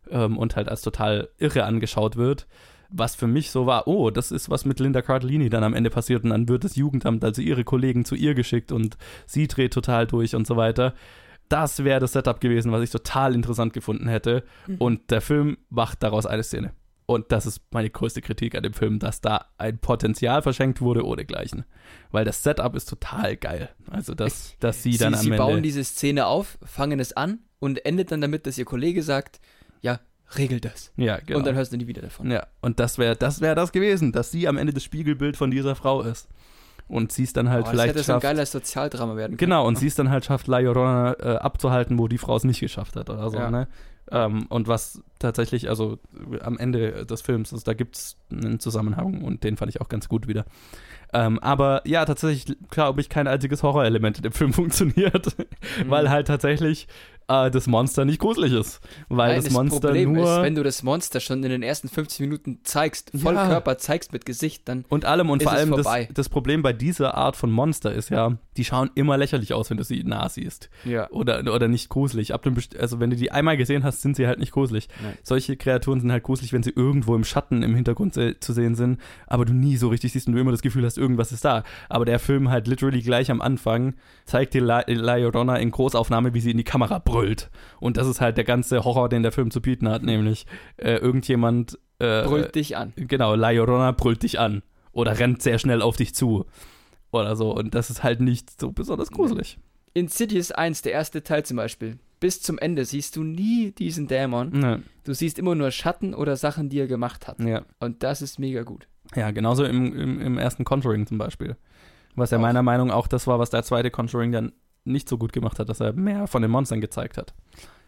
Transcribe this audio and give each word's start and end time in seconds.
Ähm, 0.08 0.38
und 0.38 0.54
halt 0.54 0.68
als 0.68 0.82
total 0.82 1.28
irre 1.38 1.64
angeschaut 1.64 2.14
wird. 2.14 2.46
Was 2.88 3.16
für 3.16 3.26
mich 3.26 3.50
so 3.50 3.66
war, 3.66 3.88
oh, 3.88 4.11
das 4.11 4.30
ist 4.30 4.48
was 4.48 4.64
mit 4.64 4.78
Linda 4.78 5.02
Cardellini 5.02 5.50
dann 5.50 5.64
am 5.64 5.74
Ende 5.74 5.90
passiert 5.90 6.22
und 6.22 6.30
dann 6.30 6.46
wird 6.48 6.62
das 6.62 6.76
Jugendamt, 6.76 7.24
also 7.24 7.42
ihre 7.42 7.64
Kollegen 7.64 8.04
zu 8.04 8.14
ihr 8.14 8.35
geschickt 8.35 8.70
und 8.70 8.96
sie 9.26 9.48
dreht 9.48 9.72
total 9.72 10.06
durch 10.06 10.37
und 10.37 10.46
so 10.46 10.56
weiter. 10.56 10.94
Das 11.53 11.85
wäre 11.85 12.01
das 12.01 12.12
Setup 12.12 12.41
gewesen, 12.41 12.73
was 12.73 12.83
ich 12.83 12.91
total 12.91 13.35
interessant 13.35 13.73
gefunden 13.73 14.09
hätte. 14.09 14.45
Mhm. 14.67 14.77
Und 14.79 15.11
der 15.11 15.21
Film 15.21 15.59
macht 15.69 16.03
daraus 16.03 16.25
eine 16.25 16.43
Szene. 16.43 16.73
Und 17.05 17.31
das 17.31 17.47
ist 17.47 17.61
meine 17.73 17.91
größte 17.91 18.23
Kritik 18.23 18.55
an 18.55 18.62
dem 18.62 18.73
Film, 18.73 18.99
dass 18.99 19.21
da 19.21 19.47
ein 19.59 19.79
Potenzial 19.79 20.41
verschenkt 20.41 20.81
wurde 20.81 21.05
ohne 21.05 21.25
Gleichen. 21.27 21.65
Weil 22.11 22.25
das 22.25 22.43
Setup 22.43 22.75
ist 22.75 22.88
total 22.88 23.37
geil. 23.37 23.69
Also, 23.91 24.15
dass, 24.15 24.57
dass 24.61 24.83
sie 24.83 24.97
dann 24.97 25.12
sie, 25.12 25.19
am 25.19 25.23
sie 25.23 25.27
Ende. 25.27 25.38
bauen 25.38 25.62
diese 25.62 25.85
Szene 25.85 26.27
auf, 26.27 26.59
fangen 26.65 27.01
es 27.01 27.12
an 27.12 27.41
und 27.59 27.85
endet 27.85 28.12
dann 28.12 28.21
damit, 28.21 28.47
dass 28.47 28.57
ihr 28.57 28.65
Kollege 28.65 29.03
sagt, 29.03 29.41
ja, 29.83 30.01
regel 30.38 30.61
das. 30.61 30.93
ja, 30.97 31.19
genau. 31.19 31.38
Und 31.38 31.47
dann 31.47 31.55
hörst 31.55 31.73
du 31.73 31.77
nie 31.77 31.87
wieder 31.87 32.03
davon. 32.03 32.31
Ja, 32.31 32.47
und 32.62 32.81
das 32.81 32.97
wäre 32.97 33.17
das, 33.17 33.41
wär 33.43 33.55
das 33.55 33.73
gewesen, 33.73 34.12
dass 34.12 34.31
sie 34.31 34.49
am 34.49 34.57
Ende 34.57 34.73
das 34.73 34.85
Spiegelbild 34.85 35.37
von 35.37 35.51
dieser 35.51 35.75
Frau 35.75 36.03
ist. 36.03 36.29
Und 36.88 37.11
sie 37.12 37.23
es 37.23 37.33
dann 37.33 37.49
halt 37.49 37.61
oh, 37.61 37.64
das 37.64 37.71
vielleicht 37.71 37.88
hätte 37.95 38.03
so 38.03 38.12
ein 38.12 38.16
schafft. 38.16 38.23
geiles 38.23 38.53
Sozialdrama 38.53 39.16
werden 39.16 39.33
können. 39.33 39.38
Genau, 39.38 39.66
und 39.66 39.79
sie 39.79 39.87
es 39.87 39.95
dann 39.95 40.11
halt 40.11 40.25
schafft, 40.25 40.47
La 40.47 40.59
Llorona 40.59 41.14
äh, 41.21 41.37
abzuhalten, 41.37 41.99
wo 41.99 42.09
die 42.09 42.18
Frau 42.18 42.37
es 42.37 42.45
nicht 42.45 42.61
geschafft 42.61 42.97
hat 42.97 43.09
oder 43.11 43.31
so, 43.31 43.38
Ja. 43.38 43.51
ne? 43.51 43.68
Ähm, 44.11 44.47
und 44.49 44.66
was 44.68 45.01
tatsächlich, 45.21 45.68
also 45.71 45.99
am 46.42 46.59
Ende 46.59 47.07
des 47.07 47.23
Films, 47.23 47.53
also 47.53 47.64
da 47.64 47.73
gibt 47.73 47.97
es 47.97 48.16
einen 48.31 48.59
Zusammenhang 48.61 49.23
und 49.23 49.45
den 49.45 49.57
fand 49.57 49.71
ich 49.71 49.81
auch 49.81 49.88
ganz 49.88 50.09
gut 50.09 50.27
wieder. 50.27 50.45
Ähm, 51.14 51.38
aber 51.38 51.83
ja, 51.87 52.05
tatsächlich 52.05 52.57
glaube 52.71 53.01
ich, 53.01 53.09
kein 53.09 53.29
einziges 53.29 53.62
Horrorelement 53.62 54.16
in 54.18 54.23
dem 54.25 54.33
Film 54.33 54.53
funktioniert, 54.53 55.37
Mhm. 55.79 55.88
weil 55.90 56.11
halt 56.11 56.27
tatsächlich 56.27 56.88
äh, 57.33 57.51
das 57.51 57.66
Monster 57.66 58.05
nicht 58.05 58.18
gruselig 58.18 58.53
ist. 58.53 58.81
Weil 59.09 59.35
Nein, 59.35 59.45
das 59.45 59.53
Monster 59.53 59.81
Problem 59.88 60.12
nur. 60.12 60.37
ist, 60.37 60.42
wenn 60.42 60.55
du 60.55 60.62
das 60.62 60.83
Monster 60.83 61.21
schon 61.21 61.42
in 61.45 61.51
den 61.51 61.62
ersten 61.62 61.88
50 61.88 62.21
Minuten 62.21 62.61
zeigst, 62.64 63.11
voll 63.16 63.35
Ja. 63.35 63.49
Körper 63.49 63.79
zeigst 63.79 64.12
mit 64.12 64.25
Gesicht, 64.27 64.68
dann 64.68 64.85
Und 64.88 65.05
allem 65.05 65.31
und 65.31 65.42
ist 65.42 65.49
vor 65.49 65.53
allem 65.53 65.71
das, 65.77 65.87
das 66.12 66.29
Problem 66.29 66.62
bei 66.62 66.73
dieser 66.73 67.14
Art 67.14 67.37
von 67.37 67.51
Monster 67.51 67.92
ist 67.92 68.11
ja, 68.11 68.37
die 68.57 68.64
schauen 68.64 68.90
immer 68.95 69.16
lächerlich 69.16 69.55
aus, 69.55 69.71
wenn 69.71 69.77
du 69.77 69.85
sie 69.85 70.03
nah 70.05 70.29
siehst. 70.29 70.68
ja. 70.85 71.09
Oder, 71.11 71.40
oder 71.53 71.68
nicht 71.68 71.88
gruselig. 71.88 72.35
Ab 72.35 72.42
dem 72.42 72.57
also 72.79 73.01
wenn 73.01 73.11
du 73.11 73.16
die 73.16 73.31
einmal 73.33 73.57
gesehen 73.57 73.83
hast, 73.85 74.03
sind 74.03 74.16
sie 74.16 74.27
halt 74.27 74.38
nicht 74.38 74.53
gruselig. 74.53 74.88
Nein. 75.03 75.16
Solche 75.23 75.57
Kreaturen 75.57 76.01
sind 76.01 76.12
halt 76.12 76.23
gruselig, 76.23 76.53
wenn 76.53 76.62
sie 76.62 76.73
irgendwo 76.75 77.14
im 77.14 77.25
Schatten 77.25 77.62
im 77.62 77.75
Hintergrund 77.75 78.14
se 78.14 78.38
zu 78.40 78.53
sehen 78.53 78.75
sind, 78.75 79.01
aber 79.27 79.45
du 79.45 79.53
nie 79.53 79.77
so 79.77 79.88
richtig 79.88 80.12
siehst 80.12 80.27
und 80.27 80.35
du 80.35 80.40
immer 80.40 80.51
das 80.51 80.62
Gefühl 80.62 80.85
hast, 80.85 80.99
irgendwas 80.99 81.33
ist 81.33 81.45
da. 81.45 81.64
Aber 81.88 82.05
der 82.05 82.18
Film 82.18 82.51
halt 82.51 82.66
literally 82.68 83.01
gleich 83.03 83.31
am 83.31 83.40
Anfang 83.40 83.95
zeigt 84.25 84.55
dir 84.55 84.62
La, 84.62 84.85
Llorona 85.16 85.57
in 85.57 85.71
Großaufnahme, 85.71 86.35
wie 86.35 86.40
sie 86.40 86.51
in 86.51 86.57
die 86.57 86.64
Kamera 86.64 86.99
brüllt. 86.99 87.21
Und 87.80 87.96
das 87.96 88.06
ist 88.06 88.20
halt 88.20 88.37
der 88.37 88.44
ganze 88.44 88.85
Horror, 88.85 89.08
den 89.08 89.22
der 89.22 89.32
Film 89.32 89.50
zu 89.50 89.61
bieten 89.61 89.88
hat, 89.88 90.02
nämlich 90.02 90.46
äh, 90.76 90.96
irgendjemand 90.96 91.78
äh, 91.98 92.22
brüllt 92.24 92.54
dich 92.54 92.76
an. 92.76 92.92
Genau, 92.96 93.35
La 93.35 93.50
Llorona 93.50 93.92
brüllt 93.92 94.22
dich 94.22 94.38
an. 94.38 94.62
Oder 94.92 95.18
rennt 95.18 95.40
sehr 95.42 95.58
schnell 95.58 95.80
auf 95.82 95.96
dich 95.96 96.14
zu. 96.14 96.44
Oder 97.12 97.37
so. 97.37 97.54
Und 97.54 97.74
das 97.74 97.90
ist 97.90 98.02
halt 98.02 98.20
nicht 98.20 98.61
so 98.61 98.72
besonders 98.72 99.11
gruselig. 99.11 99.58
Insidious 99.94 100.52
1, 100.52 100.82
der 100.82 100.92
erste 100.92 101.22
Teil 101.22 101.44
zum 101.44 101.58
Beispiel, 101.58 101.98
bis 102.18 102.40
zum 102.40 102.58
Ende 102.58 102.85
siehst 102.85 103.16
du 103.16 103.22
nie 103.22 103.72
diesen 103.72 104.06
Dämon. 104.08 104.50
Ne, 104.50 104.82
Du 105.04 105.12
siehst 105.12 105.38
immer 105.38 105.54
nur 105.54 105.70
Schatten 105.70 106.14
oder 106.14 106.37
Sachen, 106.37 106.68
die 106.70 106.78
er 106.78 106.87
gemacht 106.87 107.26
hat. 107.28 107.40
ja. 107.40 107.62
Und 107.80 108.02
das 108.02 108.22
ist 108.22 108.38
mega 108.38 108.62
gut. 108.62 108.88
ja, 109.14 109.30
genauso 109.32 109.64
im, 109.64 109.94
im, 109.98 110.20
im 110.20 110.38
ersten 110.38 110.64
Conjuring 110.64 111.06
zum 111.06 111.18
Beispiel. 111.18 111.56
Was 112.14 112.30
ja 112.30 112.38
Auch. 112.38 112.42
meiner 112.42 112.62
Meinung 112.62 112.88
nach 112.88 112.94
auch 112.94 113.06
das 113.06 113.26
war, 113.26 113.38
was 113.38 113.50
der 113.50 113.62
zweite 113.64 113.90
Conjuring 113.90 114.32
dann 114.32 114.52
nicht 114.85 115.09
so 115.09 115.18
gut 115.18 115.33
gemacht 115.33 115.59
hat, 115.59 115.68
dass 115.68 115.81
er 115.81 115.92
mehr 115.92 116.27
von 116.27 116.42
den 116.42 116.51
Monstern 116.51 116.81
gezeigt 116.81 117.18
hat. 117.18 117.35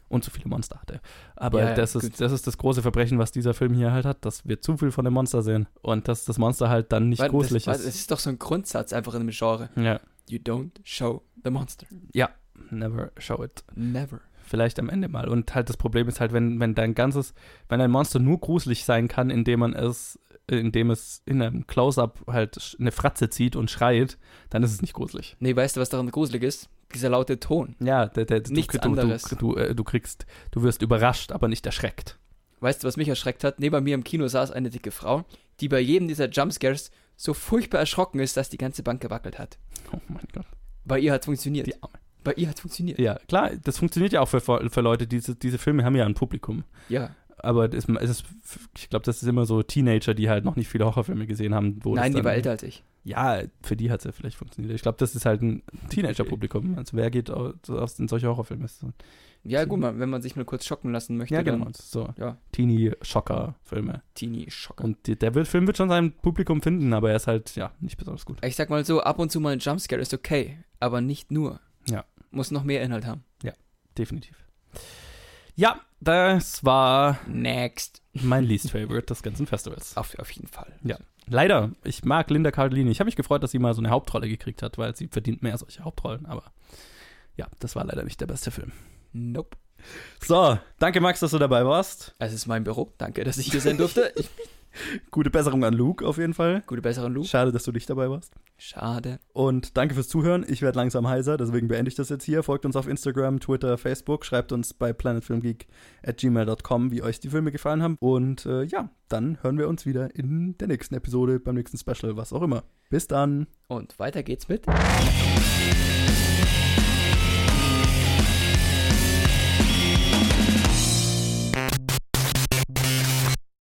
Und 0.09 0.23
zu 0.23 0.31
viele 0.31 0.49
Monster 0.49 0.79
hatte. 0.81 1.01
Aber 1.35 1.61
Ja, 1.61 1.71
ja, 1.71 1.75
das, 1.75 1.95
gut. 1.95 2.05
ist, 2.05 2.21
das 2.21 2.31
ist 2.31 2.47
das 2.47 2.59
große 2.59 2.83
Verbrechen, 2.83 3.19
was 3.19 3.33
dieser 3.33 3.55
Film 3.55 3.73
hier 3.75 3.91
halt 3.91 4.05
hat, 4.05 4.25
dass 4.25 4.47
wir 4.47 4.61
zu 4.61 4.77
viel 4.77 4.91
von 4.93 5.05
dem 5.05 5.15
Monster 5.15 5.43
sehen. 5.43 5.67
Und 5.81 6.09
dass 6.09 6.25
das 6.25 6.39
Monster 6.39 6.69
halt 6.69 6.93
dann 6.93 7.09
nicht 7.09 7.21
Weil 7.21 7.31
gruselig 7.31 7.65
das, 7.65 7.75
weil 7.75 7.81
ist. 7.81 7.95
Es 7.95 8.01
ist 8.03 8.11
doch 8.11 8.19
so 8.19 8.31
ein 8.31 8.39
Grundsatz 8.39 8.93
einfach 8.93 9.15
in 9.15 9.27
dem 9.27 9.31
Genre. 9.31 9.71
Ja. 9.77 10.01
You 10.29 10.39
don't 10.39 10.71
show 10.85 11.23
the 11.43 11.51
monster. 11.51 11.87
ja, 12.13 12.31
never 12.71 13.13
show 13.19 13.43
it. 13.43 13.65
Never. 13.75 14.21
vielleicht 14.45 14.79
am 14.79 14.89
Ende 14.91 15.09
mal. 15.09 15.27
Und 15.29 15.55
halt 15.55 15.69
das 15.71 15.77
Problem 15.79 16.07
ist 16.07 16.21
halt, 16.21 16.33
wenn, 16.33 16.61
wenn 16.61 16.75
dein 16.75 16.95
ganzes, 16.95 17.35
wenn 17.69 17.81
ein 17.81 17.91
Monster 17.91 18.19
nur 18.19 18.39
gruselig 18.39 18.85
sein 18.85 19.09
kann, 19.09 19.31
indem 19.31 19.61
man 19.61 19.73
es, 19.75 20.19
indem 20.49 20.91
es 20.91 21.23
in 21.25 21.41
einem 21.43 21.67
Close-Up 21.67 22.21
halt 22.27 22.77
eine 22.79 22.93
Fratze 22.93 23.31
zieht 23.31 23.57
und 23.57 23.71
schreit, 23.71 24.19
dann 24.51 24.63
ist 24.63 24.73
es 24.73 24.83
nicht 24.83 24.93
gruselig. 24.93 25.37
Nee, 25.41 25.57
weißt 25.57 25.77
du, 25.77 25.81
was 25.81 25.89
daran 25.89 26.11
gruselig 26.11 26.43
ist? 26.43 26.69
Dieser 26.95 27.11
laute 27.11 27.41
Ton. 27.41 27.77
Ja, 27.81 28.07
der, 28.07 28.25
der, 28.25 28.43
Nichts 28.49 28.75
du, 28.75 28.79
du, 28.79 28.89
anderes. 28.89 29.23
Du, 29.25 29.37
du, 29.37 29.57
äh, 29.57 29.75
du 29.75 29.85
kriegst, 29.85 30.27
du 30.53 30.63
wirst 30.63 30.83
überrascht, 30.83 31.33
aber 31.33 31.49
nicht 31.49 31.67
erschreckt. 31.67 32.19
Weißt 32.61 32.83
du, 32.83 32.89
was 32.89 32.97
mich 32.97 33.09
erschreckt 33.09 33.45
hat? 33.45 33.61
Neben 33.61 33.85
mir 33.85 33.95
im 33.95 34.05
Kino 34.05 34.27
saß 34.27 34.51
eine 34.51 34.71
dicke 34.71 34.91
Frau, 34.91 35.25
die 35.61 35.69
bei 35.69 35.81
jedem 35.81 36.09
dieser 36.09 36.31
Jumpscares 36.31 36.91
so 37.17 37.35
furchtbar 37.35 37.79
erschrocken 37.79 38.21
ist, 38.21 38.37
dass 38.37 38.49
die 38.49 38.57
ganze 38.57 38.83
Bank 38.83 39.03
gewackelt 39.03 39.39
hat. 39.39 39.59
Oh 39.93 39.99
mein 40.09 40.27
Gott. 40.33 40.47
Bei 40.85 40.99
ihr 40.99 41.13
hat 41.13 41.25
funktioniert. 41.25 41.67
Die 41.67 41.83
Arme. 41.83 41.99
Bei 42.23 42.33
ihr 42.33 42.49
hat 42.49 42.59
funktioniert. 42.59 42.99
Ja, 42.99 43.19
klar, 43.29 43.51
das 43.63 43.79
funktioniert 43.79 44.15
ja 44.15 44.23
auch 44.23 44.29
für, 44.29 44.41
für 44.41 44.81
Leute, 44.81 45.07
diese, 45.07 45.37
diese 45.37 45.59
Filme 45.59 45.85
haben 45.85 45.95
ja 45.95 46.07
ein 46.07 46.15
Publikum. 46.15 46.65
Ja. 46.89 47.15
Aber 47.45 47.73
es 47.73 47.85
ist, 47.85 48.25
ich 48.77 48.89
glaube, 48.91 49.05
das 49.05 49.23
ist 49.23 49.29
immer 49.29 49.47
so 49.47 49.63
Teenager, 49.63 50.15
die 50.15 50.29
halt 50.29 50.45
noch 50.45 50.57
nicht 50.57 50.69
viele 50.69 50.85
Horrorfilme 50.87 51.27
gesehen 51.27 51.55
haben. 51.55 51.79
Wo 51.83 51.95
Nein, 51.95 52.13
die 52.15 52.25
war 52.25 52.33
älter 52.35 52.51
als 52.51 52.63
ich. 52.63 52.83
Ja, 53.05 53.43
für 53.63 53.77
die 53.77 53.91
hat 53.91 54.01
es 54.01 54.05
ja 54.05 54.13
vielleicht 54.13 54.37
funktioniert. 54.37 54.75
Ich 54.75 54.81
glaube, 54.83 54.97
das 54.99 55.15
ist 55.15 55.27
halt 55.27 55.43
ein 55.43 55.63
Teenager-Publikum. 55.91 56.79
Also 56.79 56.97
wer 56.97 57.11
geht 57.11 57.31
aus, 57.31 57.99
in 57.99 58.09
solche 58.09 58.27
Horrorfilme? 58.29 58.65
Ist 58.65 58.79
so- 58.81 58.93
Ja, 59.43 59.65
gut, 59.67 59.79
mal, 59.79 59.99
wenn 59.99 60.09
man 60.09 60.23
sich 60.23 60.37
mal 60.37 60.47
kurz 60.47 60.65
schocken 60.65 60.91
lassen 60.91 61.19
möchte, 61.19 61.35
Ja, 61.35 61.43
dann 61.43 61.59
genau. 61.59 61.71
So 61.75 62.09
ja, 62.19 62.39
Teenie-Schocker-Filme. 62.53 64.03
Teenie-Schocker. 64.15 64.85
Und 64.85 65.07
die, 65.07 65.17
der 65.19 65.35
will, 65.35 65.45
Film 65.45 65.67
wird 65.67 65.77
schon 65.77 65.91
sein 65.91 66.13
Publikum 66.13 66.63
finden, 66.63 66.95
aber 66.95 67.11
er 67.11 67.17
ist 67.17 67.27
halt, 67.27 67.55
ja, 67.57 67.73
nicht 67.81 67.99
besonders 67.99 68.25
gut. 68.25 68.39
Ich 68.45 68.57
sag 68.57 68.71
mal 68.71 68.85
so, 68.87 69.03
ab 69.03 69.19
und 69.19 69.31
zu 69.31 69.39
mal 69.41 69.53
ein 69.53 69.59
Jumpscare 69.59 70.01
ist 70.01 70.15
okay, 70.15 70.59
aber 70.81 71.01
nicht 71.03 71.31
nur. 71.31 71.61
Ja. 71.87 72.05
Muss 72.31 72.51
noch 72.51 72.65
mehr 72.65 72.83
Inhalt 72.83 73.07
haben. 73.07 73.23
Definitiv. 73.97 74.35
Ja, 75.57 75.81
das 76.01 76.65
war 76.65 77.19
Next. 77.27 78.03
mein 78.13 78.45
least 78.45 78.71
favorite 78.71 79.07
des 79.07 79.23
ganzen 79.23 79.47
Festivals. 79.47 79.97
Auf, 79.97 80.19
auf 80.19 80.31
jeden 80.33 80.49
Fall. 80.49 80.73
Ja. 80.83 80.99
Leider, 81.27 81.71
ich 81.85 82.05
mag 82.05 82.29
Linda 82.31 82.51
Cardellini. 82.51 82.91
Ich 82.91 83.01
habe 83.01 83.07
mich 83.07 83.17
gefreut, 83.17 83.43
dass 83.43 83.53
sie 83.53 83.59
mal 83.59 83.73
so 83.73 83.81
eine 83.81 83.91
Hauptrolle 83.91 84.29
gekriegt 84.29 84.63
hat, 84.63 84.77
weil 84.77 84.95
sie 84.95 85.09
verdient 85.09 85.43
mehr 85.43 85.57
solche 85.57 85.85
Hauptrollen. 85.85 86.27
Aber 86.27 86.53
ja, 87.37 87.47
das 87.61 87.77
war 87.77 87.85
leider 87.85 88.05
nicht 88.05 88.21
der 88.21 88.27
beste 88.27 88.51
Film. 88.51 88.73
Nope. 89.13 89.57
So, 90.21 90.59
danke 90.79 91.01
Max, 91.01 91.21
dass 91.21 91.31
du 91.31 91.39
dabei 91.39 91.65
warst. 91.65 92.15
Es 92.19 92.33
ist 92.33 92.47
mein 92.47 92.65
Büro. 92.65 92.93
Danke, 92.99 93.25
dass 93.25 93.39
ich 93.39 93.51
hier 93.51 93.61
sein 93.61 93.77
durfte. 93.79 94.13
Ich, 94.17 94.29
Gute 95.11 95.31
Besserung 95.31 95.65
an 95.65 95.75
Luke 95.75 96.07
auf 96.07 96.19
jeden 96.19 96.35
Fall. 96.35 96.63
gute 96.67 96.83
Besserung, 96.83 97.13
Luke. 97.13 97.27
Schade, 97.27 97.53
dass 97.53 97.65
du 97.65 97.73
nicht 97.73 97.89
dabei 97.89 98.11
warst. 98.11 98.35
Schade. 98.57 99.19
Und 99.33 99.77
danke 99.77 99.95
fürs 99.95 100.09
Zuhören. 100.09 100.45
Ich 100.47 100.63
werde 100.63 100.79
langsam 100.79 101.09
heiser, 101.09 101.37
deswegen 101.37 101.69
beende 101.69 101.89
ich 101.89 101.95
das 101.95 102.09
jetzt 102.09 102.25
hier. 102.25 102.43
Folgt 102.43 102.65
uns 102.65 102.77
auf 102.77 102.87
Instagram, 102.87 103.41
Twitter, 103.41 103.79
Facebook. 103.79 104.25
Schreibt 104.25 104.53
uns 104.53 104.75
bei 104.75 104.93
planetfilmgeek 104.93 105.67
at 106.05 106.19
gmail.com, 106.19 106.91
wie 106.91 107.03
euch 107.03 107.21
die 107.21 107.29
Filme 107.29 107.53
gefallen 107.53 107.83
haben. 107.83 107.97
Und 108.01 108.47
äh, 108.47 108.63
ja, 108.65 108.91
dann 109.09 109.43
hören 109.43 109.59
wir 109.59 109.69
uns 109.69 109.87
wieder 109.87 110.15
in 110.15 110.57
der 110.59 110.69
nächsten 110.69 110.95
Episode, 110.95 111.41
beim 111.41 111.55
nächsten 111.55 111.79
Special, 111.79 112.17
was 112.17 112.33
auch 112.33 112.43
immer. 112.43 112.65
Bis 112.91 113.07
dann. 113.07 113.47
Und 113.69 113.99
weiter 113.99 114.23
geht's 114.23 114.49
mit. 114.49 114.67